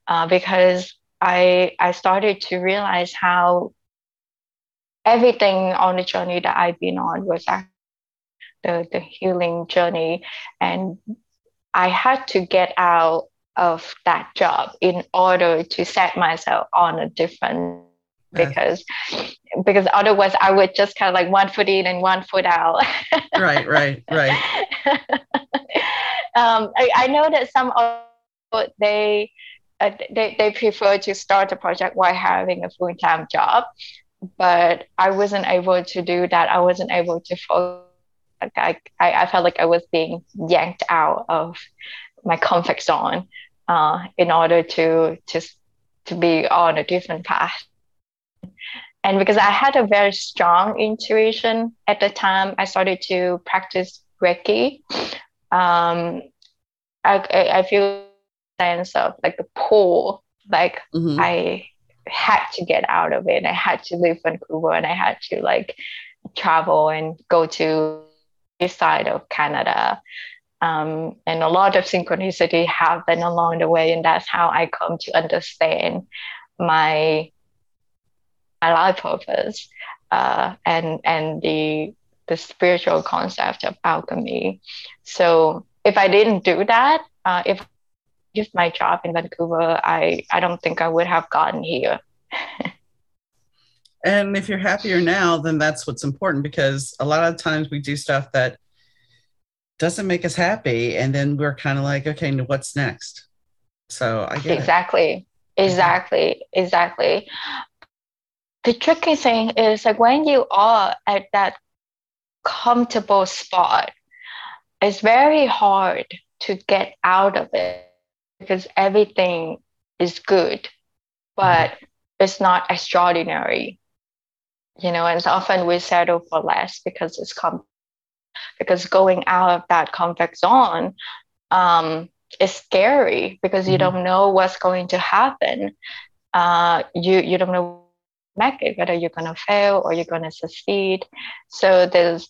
uh, 0.09 0.27
because 0.27 0.95
I, 1.21 1.73
I 1.79 1.93
started 1.93 2.41
to 2.43 2.59
realize 2.59 3.13
how 3.13 3.73
everything 5.05 5.73
on 5.73 5.97
the 5.97 6.05
journey 6.05 6.41
that 6.41 6.57
I've 6.57 6.79
been 6.81 6.99
on 6.99 7.25
was 7.25 7.45
the, 8.65 8.87
the 8.91 9.01
healing 9.01 9.67
journey. 9.69 10.25
And 10.61 10.99
I 11.73 11.89
had 11.89 12.27
to 12.29 12.47
get 12.47 12.73
out 12.77 13.25
of 13.57 13.95
that 14.05 14.31
job 14.35 14.73
in 14.81 15.05
order 15.13 15.63
to 15.63 15.85
set 15.85 16.17
myself 16.17 16.69
on 16.75 16.99
a 16.99 17.09
different 17.09 17.85
because 18.35 18.85
because 19.65 19.87
otherwise 19.93 20.33
I 20.41 20.51
would 20.51 20.75
just 20.75 20.97
kind 20.97 21.09
of 21.09 21.15
like 21.15 21.31
one 21.31 21.49
foot 21.49 21.69
in 21.69 21.87
and 21.87 22.01
one 22.01 22.25
foot 22.25 22.45
out. 22.45 22.83
right, 23.39 23.67
right, 23.67 24.03
right. 24.11 24.33
um, 26.37 26.73
I, 26.77 26.91
I, 26.97 27.07
know 27.07 27.29
that 27.31 27.51
some 27.53 27.73
of 27.77 28.03
they, 28.79 29.31
uh, 29.81 29.91
they 30.15 30.35
they 30.39 30.51
prefer 30.53 30.99
to 30.99 31.15
start 31.15 31.53
a 31.53 31.57
project 31.57 31.97
while 31.97 32.15
having 32.15 32.65
a 32.65 32.71
full 32.71 32.95
time 32.95 33.27
job, 33.31 33.65
but 34.37 34.87
I 34.99 35.11
wasn't 35.11 35.47
able 35.47 35.85
to 35.85 36.03
do 36.03 36.29
that. 36.29 36.49
I 36.49 36.61
wasn't 36.61 36.91
able 36.91 37.21
to 37.21 37.37
focus. 37.37 37.83
Like 38.57 38.93
I, 39.01 39.13
I 39.13 39.27
felt 39.27 39.45
like 39.45 39.59
I 39.59 39.65
was 39.65 39.83
being 39.91 40.23
yanked 40.35 40.83
out 40.91 41.25
of 41.29 41.57
my 42.25 42.37
comfort 42.37 42.83
zone 42.83 43.29
uh, 43.69 44.01
in 44.19 44.31
order 44.31 44.63
to 44.63 45.17
to 45.29 45.41
to 46.07 46.15
be 46.15 46.47
on 46.47 46.77
a 46.77 46.85
different 46.85 47.25
path 47.25 47.65
and 49.03 49.19
because 49.19 49.37
I 49.37 49.51
had 49.51 49.77
a 49.77 49.87
very 49.87 50.13
strong 50.13 50.81
intuition 50.81 51.75
at 51.87 52.01
the 52.01 52.09
time, 52.09 52.55
I 52.59 52.65
started 52.65 53.03
to 53.03 53.41
practice 53.45 54.03
Reiki. 54.23 54.81
Um, 55.53 56.23
I, 57.05 57.51
I, 57.53 57.63
feel 57.69 58.07
sense 58.59 58.97
of 58.97 59.15
like 59.23 59.37
the 59.37 59.47
pull, 59.55 60.25
like 60.51 60.81
mm-hmm. 60.95 61.21
I 61.21 61.67
had 62.09 62.47
to 62.55 62.65
get 62.65 62.89
out 62.89 63.13
of 63.13 63.29
it. 63.29 63.45
I 63.45 63.53
had 63.53 63.83
to 63.85 63.97
leave 63.97 64.21
Vancouver 64.23 64.73
and 64.73 64.87
I 64.87 64.95
had 64.95 65.19
to 65.31 65.43
like 65.43 65.77
travel 66.35 66.89
and 66.89 67.21
go 67.29 67.47
to 67.47 68.01
this 68.59 68.75
side 68.75 69.07
of 69.07 69.29
Canada. 69.29 70.01
Um, 70.61 71.17
and 71.27 71.43
a 71.43 71.49
lot 71.49 71.77
of 71.77 71.85
synchronicity 71.85 72.67
happened 72.67 73.23
along 73.23 73.59
the 73.59 73.69
way, 73.69 73.93
and 73.93 74.03
that's 74.03 74.27
how 74.27 74.49
I 74.49 74.67
come 74.67 74.97
to 74.99 75.17
understand 75.17 76.07
my 76.59 77.31
my 77.31 77.31
life 78.73 78.99
purpose 78.99 79.69
uh, 80.11 80.55
and 80.65 81.01
and 81.05 81.43
the 81.43 81.95
the 82.29 82.37
spiritual 82.37 83.03
concept 83.03 83.65
of 83.65 83.77
alchemy. 83.85 84.61
So 85.03 85.67
if 85.85 85.99
I 85.99 86.09
didn't 86.09 86.45
do 86.45 86.65
that, 86.65 87.03
uh, 87.25 87.43
if 87.45 87.67
if 88.33 88.49
my 88.55 88.71
job 88.71 89.01
in 89.05 89.13
Vancouver, 89.13 89.81
I 89.83 90.25
I 90.31 90.41
don't 90.41 90.61
think 90.63 90.81
I 90.81 90.89
would 90.89 91.07
have 91.07 91.29
gotten 91.31 91.63
here. 91.63 91.99
and 94.05 94.37
if 94.37 94.49
you're 94.49 94.59
happier 94.59 95.01
now, 95.01 95.39
then 95.39 95.59
that's 95.59 95.87
what's 95.87 96.05
important 96.05 96.43
because 96.43 96.95
a 97.01 97.05
lot 97.05 97.25
of 97.25 97.37
times 97.37 97.71
we 97.71 97.81
do 97.81 97.97
stuff 97.97 98.31
that 98.33 98.59
doesn't 99.79 100.07
make 100.07 100.25
us 100.25 100.37
happy, 100.37 100.97
and 100.97 101.15
then 101.15 101.37
we're 101.37 101.57
kind 101.57 101.79
of 101.79 101.85
like, 101.85 102.07
okay, 102.07 102.31
what's 102.37 102.77
next? 102.77 103.27
So 103.89 104.27
I 104.31 104.39
get 104.39 104.57
exactly. 104.57 105.13
It. 105.13 105.27
Exactly, 105.57 106.43
exactly 106.53 107.29
the 108.65 108.73
tricky 108.73 109.15
thing 109.15 109.51
is 109.51 109.85
like 109.85 109.99
when 109.99 110.27
you 110.27 110.47
are 110.51 110.97
at 111.07 111.27
that 111.33 111.57
comfortable 112.45 113.27
spot, 113.27 113.93
it's 114.81 115.01
very 115.01 115.47
hard 115.47 116.07
to 116.41 116.57
get 116.67 116.95
out 117.05 117.37
of 117.37 117.49
it 117.53 117.87
because 118.39 118.67
everything 118.77 119.59
is 119.99 120.19
good, 120.19 120.69
but 121.37 121.77
it's 122.21 122.41
not 122.41 122.71
extraordinary. 122.71 123.79
You 124.81 124.93
know, 124.93 125.07
and 125.07 125.25
often 125.27 125.67
we 125.67 125.79
settle 125.79 126.21
for 126.29 126.41
less 126.41 126.81
because 126.85 127.19
it's 127.19 127.33
com 127.33 127.63
because 128.59 128.87
going 128.87 129.25
out 129.27 129.51
of 129.51 129.63
that 129.69 129.93
comfort 129.93 130.37
zone 130.37 130.95
um, 131.53 132.09
is 132.41 132.53
scary 132.53 133.39
because 133.43 133.69
you 133.69 133.79
mm-hmm. 133.79 133.95
don't 133.95 134.05
know 134.05 134.31
what's 134.31 134.59
going 134.59 134.89
to 134.89 134.99
happen. 134.99 135.77
Uh, 136.33 136.83
you 136.95 137.21
you 137.21 137.39
don't 137.39 137.53
know 137.53 137.84
make 138.37 138.61
it, 138.63 138.79
whether 138.79 138.95
you're 138.95 139.11
going 139.11 139.33
to 139.33 139.41
fail 139.41 139.83
or 139.85 139.93
you're 139.93 140.05
going 140.05 140.23
to 140.23 140.31
succeed. 140.31 141.07
So 141.49 141.87
there's 141.87 142.29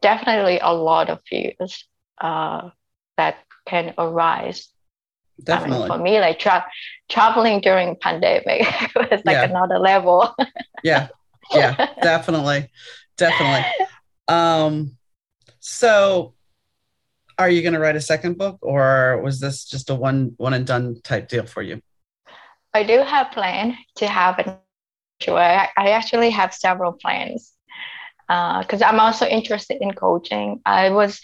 definitely 0.00 0.58
a 0.60 0.72
lot 0.72 1.10
of 1.10 1.20
fears 1.28 1.86
uh, 2.20 2.70
that 3.16 3.36
can 3.66 3.94
arise. 3.98 4.68
Definitely. 5.42 5.76
I 5.76 5.80
mean, 5.80 5.88
for 5.88 5.98
me, 5.98 6.20
like 6.20 6.38
tra- 6.38 6.66
traveling 7.08 7.60
during 7.60 7.96
pandemic 7.96 8.62
was 8.94 9.22
like 9.24 9.34
yeah. 9.34 9.44
another 9.44 9.78
level. 9.78 10.34
yeah, 10.84 11.08
yeah, 11.52 11.88
definitely, 12.00 12.70
definitely. 13.16 13.64
Um, 14.28 14.96
so, 15.58 16.34
are 17.38 17.48
you 17.48 17.62
going 17.62 17.74
to 17.74 17.80
write 17.80 17.96
a 17.96 18.00
second 18.00 18.38
book, 18.38 18.58
or 18.62 19.20
was 19.22 19.40
this 19.40 19.64
just 19.64 19.90
a 19.90 19.94
one 19.94 20.34
one 20.36 20.54
and 20.54 20.66
done 20.66 21.00
type 21.02 21.28
deal 21.28 21.46
for 21.46 21.62
you? 21.62 21.80
I 22.74 22.84
do 22.84 23.02
have 23.02 23.32
plan 23.32 23.76
to 23.96 24.06
have 24.06 24.38
an 24.38 24.56
sure. 25.22 25.38
I, 25.38 25.68
actually 25.76 26.30
have 26.30 26.54
several 26.54 26.92
plans 26.92 27.52
because 28.28 28.82
uh, 28.82 28.86
I'm 28.86 29.00
also 29.00 29.26
interested 29.26 29.78
in 29.80 29.92
coaching. 29.92 30.60
I 30.64 30.90
was 30.90 31.20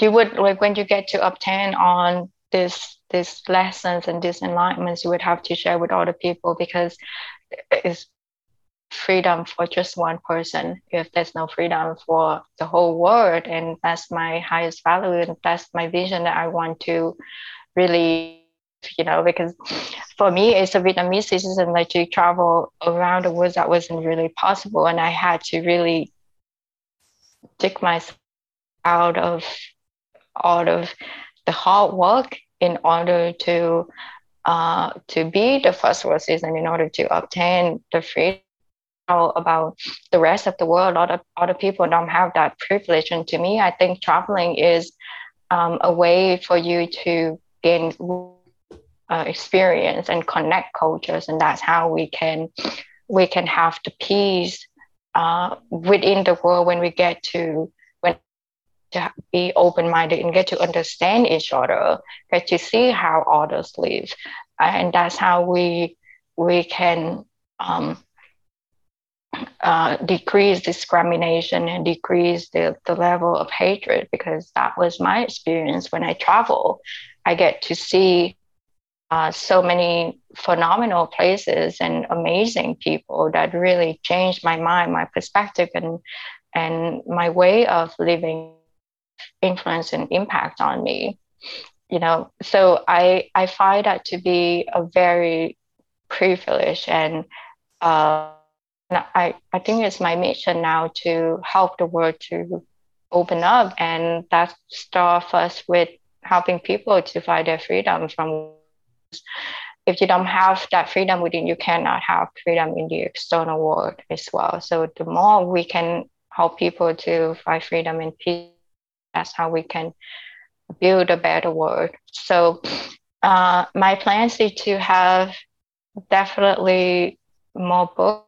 you 0.00 0.10
would 0.10 0.34
like 0.34 0.60
when 0.60 0.74
you 0.74 0.84
get 0.84 1.08
to 1.08 1.26
obtain 1.26 1.74
on 1.74 2.30
this 2.52 2.98
these 3.10 3.42
lessons 3.48 4.08
and 4.08 4.22
these 4.22 4.40
enlightenments 4.40 5.04
you 5.04 5.10
would 5.10 5.22
have 5.22 5.42
to 5.42 5.54
share 5.54 5.78
with 5.78 5.92
other 5.92 6.12
people 6.12 6.54
because 6.58 6.96
it's 7.70 8.06
freedom 8.90 9.44
for 9.44 9.66
just 9.66 9.96
one 9.96 10.18
person. 10.26 10.80
If 10.90 11.10
there's 11.12 11.34
no 11.34 11.46
freedom 11.46 11.96
for 12.06 12.42
the 12.58 12.66
whole 12.66 12.98
world 12.98 13.44
and 13.46 13.76
that's 13.82 14.10
my 14.10 14.38
highest 14.40 14.82
value 14.84 15.20
and 15.20 15.36
that's 15.42 15.68
my 15.74 15.88
vision 15.88 16.24
that 16.24 16.36
i 16.36 16.46
want 16.48 16.80
to 16.80 17.16
really 17.76 18.44
you 18.98 19.04
know 19.04 19.22
because 19.22 19.54
for 20.16 20.30
me 20.30 20.54
as 20.54 20.74
a 20.74 20.80
vietnamese 20.80 21.24
citizen 21.24 21.72
like 21.72 21.88
to 21.88 22.06
travel 22.06 22.72
around 22.86 23.24
the 23.24 23.32
world 23.32 23.54
that 23.54 23.68
wasn't 23.68 24.04
really 24.04 24.28
possible. 24.28 24.86
And 24.86 25.00
i 25.00 25.10
had 25.10 25.42
to 25.44 25.60
really 25.62 26.12
dig 27.58 27.82
myself 27.82 28.18
out 28.84 29.16
of 29.18 29.44
all 30.36 30.68
of 30.68 30.94
the 31.46 31.52
hard 31.52 31.94
work 31.94 32.36
in 32.60 32.78
order 32.84 33.32
to 33.32 33.86
uh, 34.44 34.90
to 35.08 35.30
be 35.30 35.58
the 35.58 35.72
first 35.72 36.04
world 36.04 36.20
citizen 36.22 36.56
in 36.56 36.66
order 36.66 36.88
to 36.88 37.16
obtain 37.16 37.82
the 37.92 38.02
freedom 38.02 38.40
about 38.68 39.76
the 40.12 40.18
rest 40.18 40.46
of 40.46 40.54
the 40.58 40.66
world. 40.66 40.94
A 40.96 40.98
lot 40.98 41.10
of 41.10 41.20
other 41.36 41.54
people 41.54 41.86
don't 41.88 42.08
have 42.08 42.32
that 42.34 42.58
privilege. 42.58 43.10
And 43.10 43.26
to 43.28 43.38
me, 43.38 43.60
I 43.60 43.70
think 43.70 44.02
traveling 44.02 44.56
is 44.56 44.92
um, 45.50 45.78
a 45.80 45.92
way 45.92 46.38
for 46.38 46.56
you 46.56 46.86
to 47.04 47.38
gain 47.62 47.92
uh, 49.10 49.24
experience 49.26 50.08
and 50.08 50.26
connect 50.26 50.74
cultures. 50.78 51.28
And 51.28 51.40
that's 51.40 51.60
how 51.60 51.88
we 51.88 52.08
can 52.08 52.48
we 53.08 53.26
can 53.26 53.46
have 53.46 53.78
the 53.84 53.92
peace 54.00 54.66
uh, 55.14 55.56
within 55.70 56.24
the 56.24 56.38
world 56.42 56.66
when 56.66 56.80
we 56.80 56.90
get 56.90 57.22
to 57.34 57.70
to 58.94 59.12
be 59.32 59.52
open-minded 59.54 60.18
and 60.18 60.34
get 60.34 60.48
to 60.48 60.60
understand 60.60 61.26
each 61.26 61.52
other, 61.52 61.98
get 62.32 62.48
to 62.48 62.58
see 62.58 62.90
how 62.90 63.22
others 63.30 63.72
live, 63.78 64.12
and 64.58 64.92
that's 64.92 65.16
how 65.16 65.42
we 65.42 65.96
we 66.36 66.64
can 66.64 67.24
um, 67.60 67.96
uh, 69.60 69.96
decrease 69.98 70.60
discrimination 70.60 71.68
and 71.68 71.84
decrease 71.84 72.48
the, 72.50 72.76
the 72.86 72.94
level 72.94 73.36
of 73.36 73.50
hatred 73.50 74.08
because 74.10 74.50
that 74.54 74.76
was 74.76 75.00
my 75.00 75.22
experience 75.22 75.90
when 75.92 76.02
I 76.02 76.14
travel. 76.14 76.80
I 77.24 77.34
get 77.34 77.62
to 77.62 77.74
see 77.74 78.36
uh, 79.10 79.30
so 79.30 79.62
many 79.62 80.18
phenomenal 80.36 81.06
places 81.06 81.76
and 81.80 82.06
amazing 82.10 82.76
people 82.76 83.30
that 83.32 83.54
really 83.54 84.00
changed 84.02 84.44
my 84.44 84.56
mind, 84.56 84.92
my 84.92 85.06
perspective, 85.14 85.68
and 85.74 86.00
and 86.54 87.02
my 87.06 87.30
way 87.30 87.66
of 87.66 87.94
living, 87.98 88.52
influence 89.42 89.92
and 89.92 90.08
impact 90.10 90.60
on 90.60 90.82
me. 90.82 91.18
You 91.90 91.98
know, 91.98 92.30
so 92.42 92.82
I 92.88 93.30
I 93.34 93.46
find 93.46 93.86
that 93.86 94.04
to 94.06 94.18
be 94.18 94.68
a 94.72 94.84
very 94.84 95.56
privilege 96.08 96.88
and 96.88 97.24
uh, 97.80 98.30
I, 98.90 99.34
I 99.52 99.58
think 99.58 99.84
it's 99.84 100.00
my 100.00 100.16
mission 100.16 100.62
now 100.62 100.90
to 101.02 101.40
help 101.44 101.78
the 101.78 101.86
world 101.86 102.16
to 102.30 102.62
open 103.12 103.42
up 103.42 103.74
and 103.78 104.24
that 104.30 104.54
start 104.68 105.24
first 105.30 105.64
with 105.68 105.88
helping 106.22 106.58
people 106.58 107.02
to 107.02 107.20
find 107.20 107.46
their 107.46 107.58
freedom 107.58 108.08
from 108.08 108.50
if 109.86 110.00
you 110.00 110.06
don't 110.06 110.26
have 110.26 110.66
that 110.70 110.88
freedom 110.88 111.20
within 111.20 111.46
you 111.46 111.56
cannot 111.56 112.02
have 112.06 112.28
freedom 112.42 112.74
in 112.76 112.88
the 112.88 113.00
external 113.02 113.60
world 113.60 113.94
as 114.10 114.28
well 114.32 114.60
so 114.60 114.88
the 114.96 115.04
more 115.04 115.46
we 115.50 115.64
can 115.64 116.04
help 116.30 116.58
people 116.58 116.94
to 116.94 117.34
find 117.44 117.62
freedom 117.62 118.00
and 118.00 118.18
peace 118.18 118.53
that's 119.14 119.34
how 119.34 119.50
we 119.50 119.62
can 119.62 119.92
build 120.80 121.10
a 121.10 121.16
better 121.16 121.50
world 121.50 121.90
so 122.12 122.60
uh, 123.22 123.64
my 123.74 123.94
plans 123.94 124.38
is 124.40 124.52
to 124.52 124.78
have 124.78 125.34
definitely 126.10 127.18
more 127.54 127.90
books 127.96 128.26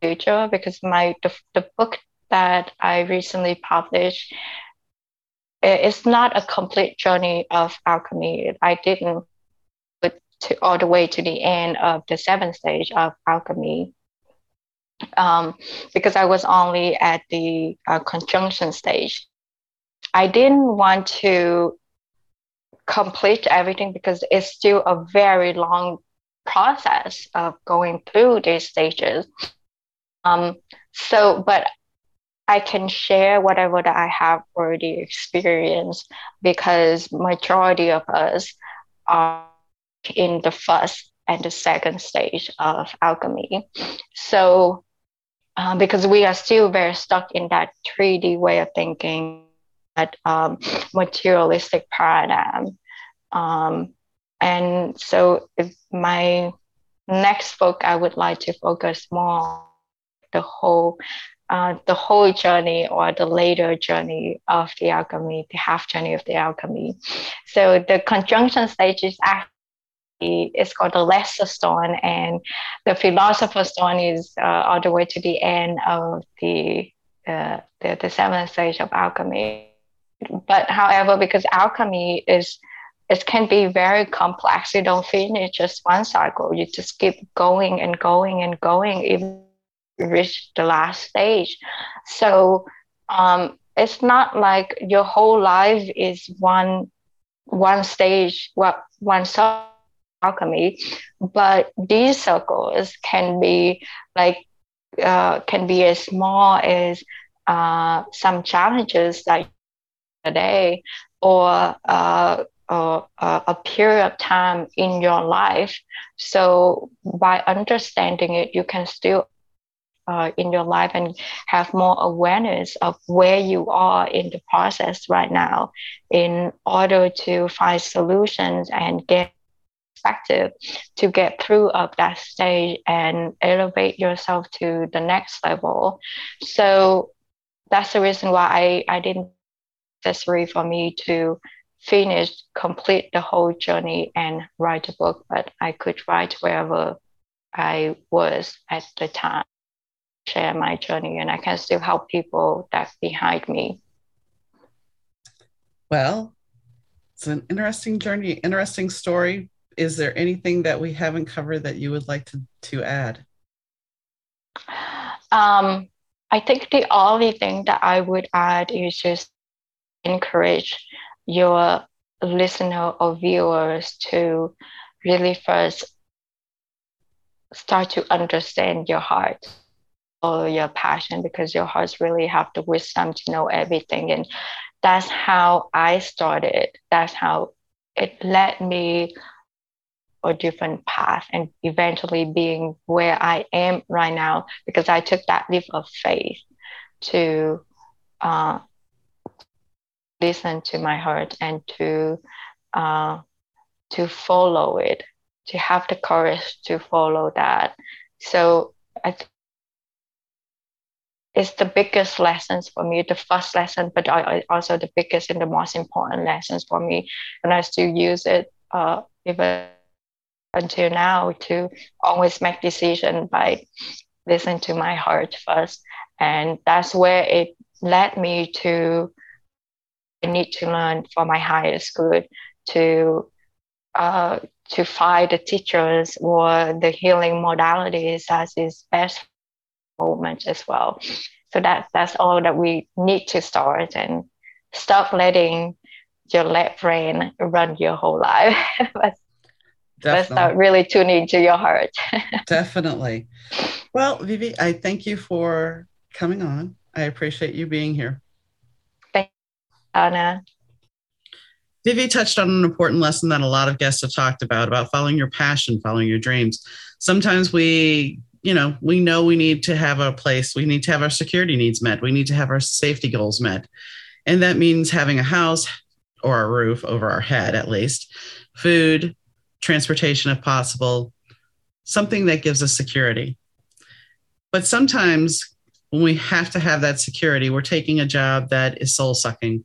future 0.00 0.48
because 0.50 0.80
my 0.82 1.14
the, 1.22 1.32
the 1.54 1.66
book 1.78 1.98
that 2.30 2.72
I 2.80 3.00
recently 3.02 3.54
published 3.54 4.34
it's 5.62 6.06
not 6.06 6.36
a 6.36 6.42
complete 6.42 6.96
journey 6.96 7.46
of 7.50 7.76
alchemy. 7.86 8.54
I 8.62 8.78
didn't 8.84 9.24
put 10.00 10.20
to 10.42 10.56
all 10.62 10.78
the 10.78 10.86
way 10.86 11.06
to 11.08 11.22
the 11.22 11.42
end 11.42 11.76
of 11.78 12.02
the 12.08 12.16
seventh 12.16 12.56
stage 12.56 12.92
of 12.92 13.14
alchemy 13.26 13.92
um, 15.16 15.54
because 15.92 16.14
I 16.14 16.26
was 16.26 16.44
only 16.44 16.96
at 16.96 17.22
the 17.30 17.76
uh, 17.88 17.98
conjunction 18.00 18.72
stage. 18.72 19.26
I 20.16 20.28
didn't 20.28 20.78
want 20.78 21.08
to 21.20 21.78
complete 22.86 23.46
everything 23.46 23.92
because 23.92 24.24
it's 24.30 24.46
still 24.46 24.80
a 24.80 25.04
very 25.12 25.52
long 25.52 25.98
process 26.46 27.28
of 27.34 27.52
going 27.66 28.00
through 28.06 28.40
these 28.40 28.66
stages. 28.66 29.26
Um, 30.24 30.56
so, 30.92 31.42
but 31.46 31.66
I 32.48 32.60
can 32.60 32.88
share 32.88 33.42
whatever 33.42 33.82
that 33.82 33.94
I 33.94 34.06
have 34.06 34.40
already 34.56 35.00
experienced 35.00 36.10
because 36.40 37.12
majority 37.12 37.90
of 37.90 38.08
us 38.08 38.54
are 39.06 39.44
in 40.14 40.40
the 40.42 40.50
first 40.50 41.12
and 41.28 41.44
the 41.44 41.50
second 41.50 42.00
stage 42.00 42.50
of 42.58 42.88
alchemy. 43.02 43.68
So, 44.14 44.82
um, 45.58 45.76
because 45.76 46.06
we 46.06 46.24
are 46.24 46.32
still 46.32 46.70
very 46.70 46.94
stuck 46.94 47.32
in 47.32 47.48
that 47.48 47.72
3D 47.98 48.38
way 48.38 48.60
of 48.60 48.68
thinking, 48.74 49.45
um, 50.24 50.58
materialistic 50.94 51.88
paradigm. 51.90 52.78
Um, 53.32 53.94
and 54.40 54.98
so, 55.00 55.48
my 55.90 56.52
next 57.08 57.58
book, 57.58 57.80
I 57.84 57.96
would 57.96 58.16
like 58.16 58.40
to 58.40 58.52
focus 58.52 59.06
more 59.10 59.64
the 60.32 60.40
whole 60.40 60.98
uh, 61.48 61.74
the 61.86 61.94
whole 61.94 62.32
journey 62.32 62.88
or 62.88 63.12
the 63.12 63.26
later 63.26 63.76
journey 63.76 64.40
of 64.48 64.72
the 64.80 64.90
alchemy, 64.90 65.46
the 65.50 65.58
half 65.58 65.88
journey 65.88 66.14
of 66.14 66.24
the 66.24 66.34
alchemy. 66.34 66.96
So 67.46 67.84
the 67.86 68.02
conjunction 68.04 68.66
stage 68.68 69.04
is 69.04 69.16
actually 69.22 70.50
it's 70.54 70.72
called 70.72 70.94
the 70.94 71.04
lesser 71.04 71.46
stone, 71.46 71.94
and 72.02 72.40
the 72.84 72.94
philosopher's 72.94 73.70
stone 73.70 74.00
is 74.00 74.32
uh, 74.40 74.44
all 74.44 74.80
the 74.80 74.90
way 74.90 75.04
to 75.04 75.20
the 75.20 75.40
end 75.42 75.78
of 75.86 76.24
the, 76.40 76.90
uh, 77.26 77.60
the 77.80 77.98
the 78.00 78.10
seventh 78.10 78.50
stage 78.50 78.80
of 78.80 78.88
alchemy. 78.92 79.65
But 80.46 80.70
however, 80.70 81.16
because 81.16 81.44
alchemy 81.52 82.24
is 82.26 82.58
it 83.08 83.24
can 83.26 83.46
be 83.48 83.66
very 83.66 84.04
complex. 84.06 84.74
You 84.74 84.82
don't 84.82 85.04
finish 85.06 85.50
just 85.50 85.80
one 85.84 86.04
cycle. 86.04 86.54
You 86.54 86.66
just 86.66 86.98
keep 86.98 87.14
going 87.34 87.80
and 87.80 87.98
going 87.98 88.42
and 88.42 88.58
going, 88.60 89.02
even 89.04 89.40
reach 89.98 90.50
the 90.56 90.64
last 90.64 91.02
stage. 91.08 91.58
So 92.06 92.66
um, 93.08 93.58
it's 93.76 94.02
not 94.02 94.36
like 94.36 94.76
your 94.80 95.04
whole 95.04 95.40
life 95.40 95.88
is 95.96 96.28
one 96.38 96.90
one 97.46 97.84
stage, 97.84 98.50
what 98.54 98.82
one 99.00 99.24
alchemy, 99.26 100.78
but 101.20 101.70
these 101.88 102.20
circles 102.20 102.96
can 103.02 103.40
be 103.40 103.82
like 104.16 104.38
uh, 105.02 105.40
can 105.40 105.66
be 105.66 105.84
as 105.84 105.98
small 106.00 106.58
as 106.62 107.02
uh, 107.46 108.04
some 108.12 108.42
challenges 108.42 109.22
like 109.26 109.48
a 110.26 110.32
day 110.32 110.82
or 111.22 111.76
uh, 111.88 112.44
or 112.68 113.08
uh, 113.18 113.40
a 113.46 113.54
period 113.54 114.06
of 114.06 114.18
time 114.18 114.66
in 114.76 115.02
your 115.02 115.24
life. 115.24 115.80
So 116.16 116.90
by 117.04 117.42
understanding 117.46 118.34
it, 118.34 118.54
you 118.54 118.64
can 118.64 118.86
still 118.86 119.28
uh, 120.08 120.30
in 120.36 120.52
your 120.52 120.64
life 120.64 120.92
and 120.94 121.16
have 121.46 121.72
more 121.74 121.96
awareness 122.00 122.76
of 122.76 122.96
where 123.06 123.38
you 123.38 123.68
are 123.68 124.08
in 124.08 124.30
the 124.30 124.40
process 124.50 125.08
right 125.08 125.30
now 125.30 125.72
in 126.10 126.52
order 126.66 127.10
to 127.10 127.48
find 127.48 127.80
solutions 127.80 128.70
and 128.72 129.06
get 129.06 129.32
perspective 129.94 130.52
to 130.96 131.08
get 131.08 131.42
through 131.42 131.70
of 131.70 131.90
that 131.96 132.18
stage 132.18 132.78
and 132.86 133.32
elevate 133.42 133.98
yourself 133.98 134.48
to 134.50 134.86
the 134.92 135.00
next 135.00 135.44
level 135.44 135.98
so 136.42 137.10
that's 137.70 137.92
the 137.92 138.00
reason 138.00 138.30
why 138.30 138.84
i, 138.88 138.96
I 138.96 139.00
didn't 139.00 139.30
for 140.14 140.64
me 140.64 140.94
to 140.94 141.38
finish 141.80 142.32
complete 142.54 143.10
the 143.12 143.20
whole 143.20 143.52
journey 143.52 144.10
and 144.14 144.42
write 144.58 144.88
a 144.88 144.94
book 144.98 145.24
but 145.28 145.50
i 145.60 145.72
could 145.72 146.00
write 146.08 146.34
wherever 146.40 146.96
i 147.54 147.94
was 148.10 148.58
at 148.70 148.84
the 148.98 149.08
time 149.08 149.44
share 150.28 150.54
my 150.54 150.76
journey 150.76 151.18
and 151.18 151.30
I 151.30 151.38
can 151.38 151.58
still 151.58 151.78
help 151.78 152.08
people 152.08 152.68
that's 152.72 152.96
behind 153.00 153.48
me. 153.48 153.80
Well, 155.90 156.34
it's 157.14 157.26
an 157.26 157.46
interesting 157.48 157.98
journey, 157.98 158.32
interesting 158.32 158.90
story. 158.90 159.50
Is 159.76 159.96
there 159.96 160.16
anything 160.18 160.62
that 160.64 160.80
we 160.80 160.92
haven't 160.92 161.26
covered 161.26 161.62
that 161.62 161.76
you 161.76 161.90
would 161.92 162.08
like 162.08 162.24
to, 162.26 162.42
to 162.62 162.82
add? 162.82 163.24
Um, 165.30 165.88
I 166.30 166.40
think 166.40 166.70
the 166.70 166.86
only 166.90 167.32
thing 167.32 167.64
that 167.66 167.80
I 167.82 168.00
would 168.00 168.26
add 168.34 168.70
is 168.72 168.96
just 168.96 169.30
encourage 170.06 170.76
your 171.26 171.84
listener 172.22 172.90
or 173.00 173.16
viewers 173.16 173.96
to 174.10 174.54
really 175.04 175.34
first 175.34 175.84
start 177.54 177.90
to 177.90 178.12
understand 178.12 178.88
your 178.88 179.00
heart 179.00 179.44
or 180.22 180.48
your 180.48 180.68
passion 180.68 181.22
because 181.22 181.54
your 181.54 181.66
hearts 181.66 182.00
really 182.00 182.26
have 182.26 182.48
the 182.54 182.62
wisdom 182.62 183.12
to 183.12 183.32
know 183.32 183.46
everything. 183.46 184.10
And 184.10 184.26
that's 184.82 185.08
how 185.08 185.68
I 185.72 185.98
started. 185.98 186.68
That's 186.90 187.12
how 187.12 187.50
it 187.96 188.22
led 188.24 188.60
me 188.60 189.14
a 190.24 190.34
different 190.34 190.84
path 190.86 191.26
and 191.32 191.48
eventually 191.62 192.24
being 192.24 192.74
where 192.86 193.16
I 193.20 193.44
am 193.52 193.82
right 193.88 194.12
now 194.12 194.46
because 194.66 194.88
I 194.88 195.00
took 195.00 195.20
that 195.28 195.46
leap 195.50 195.64
of 195.72 195.88
faith 195.88 196.38
to 197.02 197.60
uh, 198.20 198.58
listen 200.20 200.62
to 200.62 200.78
my 200.78 200.96
heart 200.98 201.34
and 201.40 201.60
to 201.78 202.18
uh, 202.74 203.18
to 203.90 204.06
follow 204.08 204.78
it, 204.78 205.02
to 205.48 205.58
have 205.58 205.86
the 205.88 205.96
courage 205.96 206.58
to 206.66 206.78
follow 206.78 207.30
that. 207.36 207.74
So 208.20 208.74
I 209.04 209.12
think 209.12 209.30
it's 211.34 211.52
the 211.52 211.64
biggest 211.64 212.18
lessons 212.18 212.68
for 212.68 212.84
me, 212.84 213.04
the 213.06 213.14
first 213.14 213.54
lesson, 213.54 213.90
but 213.94 214.08
also 214.50 214.76
the 214.78 214.90
biggest 214.96 215.30
and 215.30 215.40
the 215.40 215.46
most 215.46 215.74
important 215.76 216.24
lessons 216.24 216.64
for 216.68 216.80
me. 216.80 217.08
And 217.42 217.52
I 217.52 217.60
still 217.60 217.88
use 217.88 218.26
it 218.26 218.52
uh, 218.72 219.02
even 219.26 219.60
until 220.52 220.90
now 220.90 221.32
to 221.40 221.68
always 222.02 222.40
make 222.40 222.60
decision 222.60 223.26
by 223.30 223.64
listening 224.26 224.60
to 224.60 224.74
my 224.74 224.94
heart 224.94 225.34
first. 225.44 225.80
And 226.18 226.58
that's 226.66 226.94
where 226.94 227.22
it 227.24 227.56
led 227.82 228.16
me 228.16 228.50
to 228.62 229.10
I 230.22 230.28
need 230.28 230.52
to 230.52 230.66
learn 230.66 231.04
for 231.14 231.24
my 231.24 231.38
highest 231.38 231.94
good 231.94 232.26
to 232.70 233.30
uh, 233.94 234.40
to 234.70 234.84
find 234.84 235.30
the 235.30 235.38
teachers 235.38 236.18
or 236.20 236.78
the 236.80 236.90
healing 236.90 237.34
modalities 237.34 238.24
as 238.30 238.52
is 238.56 238.84
best 238.90 239.26
moment 239.98 240.46
as 240.46 240.66
well. 240.66 241.00
So 241.52 241.60
that's 241.60 241.88
that's 241.92 242.16
all 242.16 242.42
that 242.42 242.56
we 242.56 242.88
need 242.96 243.26
to 243.28 243.40
start 243.40 243.96
and 243.96 244.24
stop 244.72 245.12
letting 245.12 245.76
your 246.32 246.44
left 246.44 246.80
brain 246.80 247.32
run 247.40 247.76
your 247.78 247.96
whole 247.96 248.20
life. 248.20 248.56
but, 248.94 249.14
but 250.02 250.26
start 250.26 250.56
really 250.56 250.84
tuning 250.84 251.26
to 251.28 251.40
your 251.40 251.56
heart. 251.56 251.90
Definitely. 252.46 253.28
Well, 253.94 254.18
Vivi, 254.18 254.54
I 254.58 254.72
thank 254.72 255.06
you 255.06 255.16
for 255.16 255.86
coming 256.12 256.42
on. 256.42 256.76
I 256.94 257.02
appreciate 257.02 257.54
you 257.54 257.66
being 257.66 257.94
here. 257.94 258.20
Anna. 259.96 260.42
Vivi 261.84 262.08
touched 262.08 262.38
on 262.38 262.50
an 262.50 262.64
important 262.64 263.00
lesson 263.00 263.28
that 263.30 263.40
a 263.40 263.46
lot 263.46 263.68
of 263.68 263.78
guests 263.78 264.02
have 264.02 264.12
talked 264.12 264.42
about 264.42 264.68
about 264.68 264.90
following 264.90 265.16
your 265.16 265.30
passion, 265.30 265.80
following 265.80 266.08
your 266.08 266.18
dreams. 266.18 266.64
Sometimes 266.98 267.52
we, 267.52 268.20
you 268.42 268.52
know, 268.52 268.76
we 268.80 269.00
know 269.00 269.24
we 269.24 269.36
need 269.36 269.62
to 269.64 269.76
have 269.76 270.00
a 270.00 270.12
place, 270.12 270.54
we 270.54 270.66
need 270.66 270.82
to 270.82 270.92
have 270.92 271.02
our 271.02 271.10
security 271.10 271.56
needs 271.56 271.80
met, 271.80 272.02
we 272.02 272.12
need 272.12 272.26
to 272.26 272.34
have 272.34 272.50
our 272.50 272.60
safety 272.60 273.08
goals 273.08 273.40
met. 273.40 273.66
And 274.26 274.42
that 274.42 274.56
means 274.56 274.90
having 274.90 275.18
a 275.18 275.22
house 275.22 275.66
or 276.22 276.42
a 276.42 276.48
roof 276.48 276.84
over 276.84 277.08
our 277.08 277.20
head, 277.20 277.54
at 277.54 277.68
least, 277.68 278.14
food, 278.56 279.14
transportation, 279.62 280.30
if 280.30 280.42
possible, 280.42 281.12
something 281.84 282.26
that 282.26 282.42
gives 282.42 282.62
us 282.62 282.76
security. 282.76 283.38
But 284.50 284.66
sometimes 284.66 285.55
when 285.96 286.04
we 286.04 286.14
have 286.16 286.50
to 286.50 286.60
have 286.60 286.82
that 286.82 287.00
security, 287.00 287.48
we're 287.48 287.62
taking 287.62 288.00
a 288.00 288.06
job 288.06 288.50
that 288.50 288.82
is 288.82 288.94
soul 288.94 289.14
sucking 289.14 289.64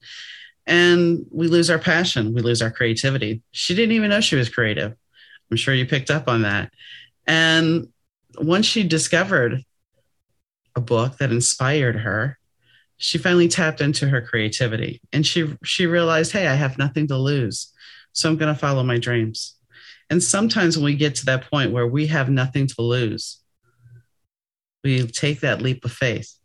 and 0.65 1.25
we 1.31 1.47
lose 1.47 1.69
our 1.69 1.79
passion, 1.79 2.33
we 2.33 2.41
lose 2.41 2.61
our 2.61 2.71
creativity. 2.71 3.41
She 3.51 3.75
didn't 3.75 3.93
even 3.93 4.09
know 4.09 4.21
she 4.21 4.37
was 4.37 4.49
creative. 4.49 4.95
I'm 5.49 5.57
sure 5.57 5.73
you 5.73 5.85
picked 5.85 6.09
up 6.09 6.29
on 6.29 6.43
that. 6.43 6.71
And 7.27 7.89
once 8.37 8.65
she 8.65 8.83
discovered 8.83 9.63
a 10.75 10.79
book 10.79 11.17
that 11.17 11.31
inspired 11.31 11.97
her, 11.97 12.37
she 12.95 13.17
finally 13.17 13.49
tapped 13.49 13.81
into 13.81 14.07
her 14.07 14.21
creativity 14.21 15.01
and 15.11 15.25
she 15.25 15.57
she 15.65 15.87
realized, 15.87 16.31
"Hey, 16.31 16.47
I 16.47 16.53
have 16.53 16.77
nothing 16.77 17.07
to 17.07 17.17
lose. 17.17 17.73
So 18.13 18.29
I'm 18.29 18.37
going 18.37 18.53
to 18.53 18.59
follow 18.59 18.83
my 18.83 18.97
dreams." 18.97 19.55
And 20.09 20.23
sometimes 20.23 20.77
when 20.77 20.85
we 20.85 20.95
get 20.95 21.15
to 21.15 21.25
that 21.25 21.49
point 21.49 21.71
where 21.71 21.87
we 21.87 22.07
have 22.07 22.29
nothing 22.29 22.67
to 22.67 22.81
lose, 22.81 23.40
we 24.83 25.05
take 25.07 25.41
that 25.41 25.61
leap 25.61 25.85
of 25.85 25.91
faith 25.91 26.37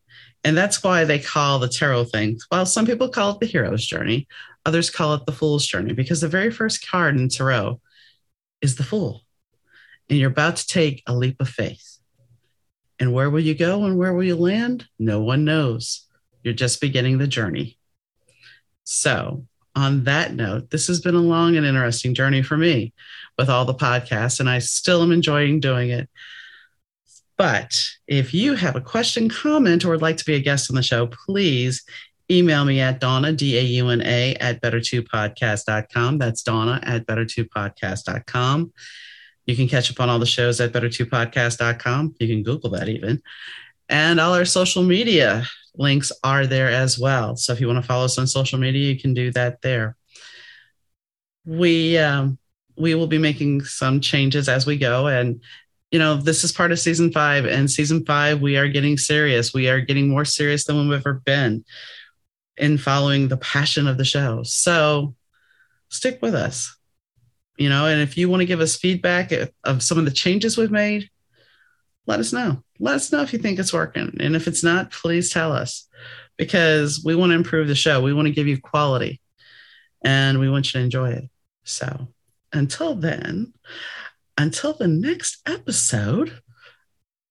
and 0.47 0.57
that's 0.57 0.85
why 0.85 1.03
they 1.03 1.19
call 1.19 1.59
the 1.59 1.69
tarot 1.69 2.05
thing, 2.05 2.39
well, 2.53 2.65
some 2.65 2.87
people 2.87 3.09
call 3.09 3.33
it 3.33 3.41
the 3.41 3.47
hero's 3.47 3.85
journey, 3.85 4.29
others 4.65 4.91
call 4.91 5.15
it 5.15 5.27
the 5.27 5.33
fool's 5.33 5.67
journey, 5.67 5.93
because 5.93 6.21
the 6.21 6.29
very 6.29 6.53
first 6.53 6.89
card 6.89 7.17
in 7.17 7.29
tarot 7.29 7.81
is 8.63 8.77
the 8.77 8.85
fool. 8.85 9.23
And 10.09 10.17
you're 10.17 10.31
about 10.31 10.55
to 10.55 10.67
take 10.69 11.03
a 11.09 11.17
leap 11.17 11.41
of 11.41 11.49
faith. 11.49 11.99
And 13.01 13.13
where 13.13 13.29
will 13.29 13.41
you 13.41 13.57
go 13.57 13.87
and 13.87 13.99
where 13.99 14.15
will 14.15 14.23
you 14.23 14.37
land? 14.37 14.87
No 15.01 15.21
one 15.21 15.45
knows. 15.45 16.07
You're 16.45 16.55
just 16.55 16.81
beginning 16.81 17.19
the 17.19 17.27
journey. 17.27 17.77
So, 18.85 19.47
on 19.75 20.05
that 20.05 20.33
note, 20.33 20.71
this 20.71 20.87
has 20.87 21.01
been 21.01 21.17
a 21.17 21.21
long 21.21 21.57
and 21.57 21.67
interesting 21.67 22.15
journey 22.15 22.43
for 22.43 22.57
me 22.57 22.95
with 23.37 23.51
all 23.51 23.65
the 23.65 23.75
podcasts, 23.75 24.39
and 24.39 24.49
I 24.49 24.61
still 24.61 25.03
am 25.03 25.11
enjoying 25.11 25.59
doing 25.59 25.91
it. 25.91 26.09
But 27.39 27.79
if 28.09 28.33
you 28.33 28.55
have 28.55 28.77
a 28.77 28.81
question, 28.81 29.29
comment, 29.29 29.85
or 29.85 29.91
would 29.91 30.03
like 30.03 30.17
to 30.17 30.25
be 30.25 30.35
a 30.35 30.41
guest 30.41 30.71
on 30.71 30.77
the 30.77 30.83
show, 30.83 31.07
please 31.07 31.85
email 32.31 32.65
me 32.65 32.81
at 32.81 33.01
Dauna, 33.01 33.37
D 33.37 33.59
A 33.59 33.63
U 33.63 33.89
N 33.89 34.03
A, 34.03 34.35
at 34.37 34.61
better2podcast.com. 34.63 36.19
That's 36.19 36.43
Dauna 36.43 36.81
at 36.83 37.07
better2podcast.com. 37.07 38.73
You 39.47 39.55
can 39.55 39.69
catch 39.69 39.91
up 39.91 40.01
on 40.01 40.09
all 40.09 40.19
the 40.19 40.27
shows 40.27 40.61
at 40.61 40.73
better2podcast.com. 40.73 42.17
You 42.19 42.27
can 42.27 42.43
Google 42.43 42.71
that 42.71 42.89
even. 42.89 43.23
And 43.89 44.19
all 44.19 44.35
our 44.35 44.45
social 44.45 44.83
media 44.83 45.45
links 45.77 46.11
are 46.25 46.47
there 46.47 46.69
as 46.69 46.99
well. 46.99 47.37
So 47.37 47.53
if 47.53 47.61
you 47.61 47.69
want 47.69 47.81
to 47.81 47.87
follow 47.87 48.07
us 48.07 48.19
on 48.19 48.27
social 48.27 48.59
media, 48.59 48.93
you 48.93 48.99
can 48.99 49.15
do 49.15 49.31
that 49.33 49.63
there. 49.63 49.97
We, 51.45 51.97
um, 51.99 52.39
we 52.77 52.95
will 52.97 53.07
be 53.07 53.19
making 53.19 53.63
some 53.63 54.01
changes 54.01 54.49
as 54.49 54.67
we 54.67 54.79
go 54.79 55.07
and 55.07 55.41
you 55.91 55.99
know, 55.99 56.17
this 56.17 56.45
is 56.45 56.53
part 56.53 56.73
of 56.73 56.79
season 56.79 57.13
five, 57.13 57.47
and 57.47 57.71
season 57.71 58.05
five, 58.05 58.41
we 58.41 58.57
are 58.57 58.69
getting 58.69 58.99
serious. 58.99 59.55
We 59.55 59.69
are 59.69 59.81
getting 59.81 60.09
more 60.09 60.25
serious 60.25 60.65
than 60.65 60.77
we've 60.77 60.99
ever 60.99 61.15
been 61.25 61.65
in 62.57 62.79
following 62.79 63.29
the 63.29 63.37
passion 63.37 63.87
of 63.87 63.99
the 63.99 64.05
show. 64.05 64.43
So 64.43 65.15
stick 65.89 66.19
with 66.23 66.35
us, 66.35 66.77
you 67.57 67.69
know, 67.69 67.87
and 67.87 68.01
if 68.01 68.17
you 68.17 68.29
want 68.29 68.41
to 68.41 68.47
give 68.47 68.61
us 68.61 68.77
feedback 68.77 69.33
of 69.65 69.83
some 69.83 69.99
of 69.99 70.05
the 70.05 70.11
changes 70.11 70.57
we've 70.57 70.71
made, 70.71 71.11
let 72.07 72.21
us 72.21 72.33
know. 72.33 72.63
Let 72.79 72.97
us 72.97 73.13
know 73.13 73.23
if 73.23 73.33
you 73.33 73.39
think 73.39 73.59
it's 73.59 73.73
working. 73.73 74.17
And 74.21 74.37
if 74.37 74.47
it's 74.47 74.65
not, 74.65 74.91
please 74.91 75.31
tell 75.31 75.53
us 75.53 75.89
because 76.37 77.03
we 77.05 77.15
want 77.15 77.31
to 77.31 77.37
improve 77.37 77.69
the 77.69 77.75
show. 77.75 78.01
We 78.01 78.13
want 78.13 78.27
to 78.29 78.35
give 78.35 78.47
you 78.47 78.61
quality 78.61 79.21
and 80.05 80.39
we 80.39 80.49
want 80.49 80.67
you 80.67 80.81
to 80.81 80.85
enjoy 80.85 81.11
it. 81.11 81.25
So 81.65 82.09
until 82.53 82.95
then, 82.95 83.53
until 84.39 84.73
the 84.75 84.89
next 84.89 85.39
episode, 85.47 86.41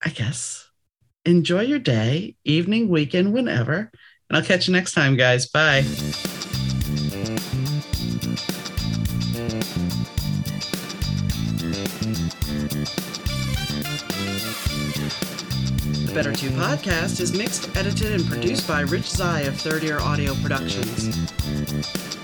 I 0.03 0.09
guess, 0.09 0.69
enjoy 1.25 1.61
your 1.61 1.79
day, 1.79 2.35
evening, 2.43 2.89
weekend, 2.89 3.33
whenever. 3.33 3.91
And 4.29 4.37
I'll 4.37 4.43
catch 4.43 4.67
you 4.67 4.73
next 4.73 4.93
time, 4.93 5.15
guys. 5.15 5.47
Bye. 5.47 5.81
The 16.05 16.11
Better 16.13 16.33
2 16.33 16.49
podcast 16.51 17.19
is 17.19 17.33
mixed, 17.37 17.75
edited, 17.75 18.13
and 18.13 18.25
produced 18.25 18.67
by 18.67 18.81
Rich 18.81 19.09
Zai 19.09 19.41
of 19.41 19.59
Third 19.59 19.83
Ear 19.83 19.99
Audio 19.99 20.33
Productions. 20.35 22.14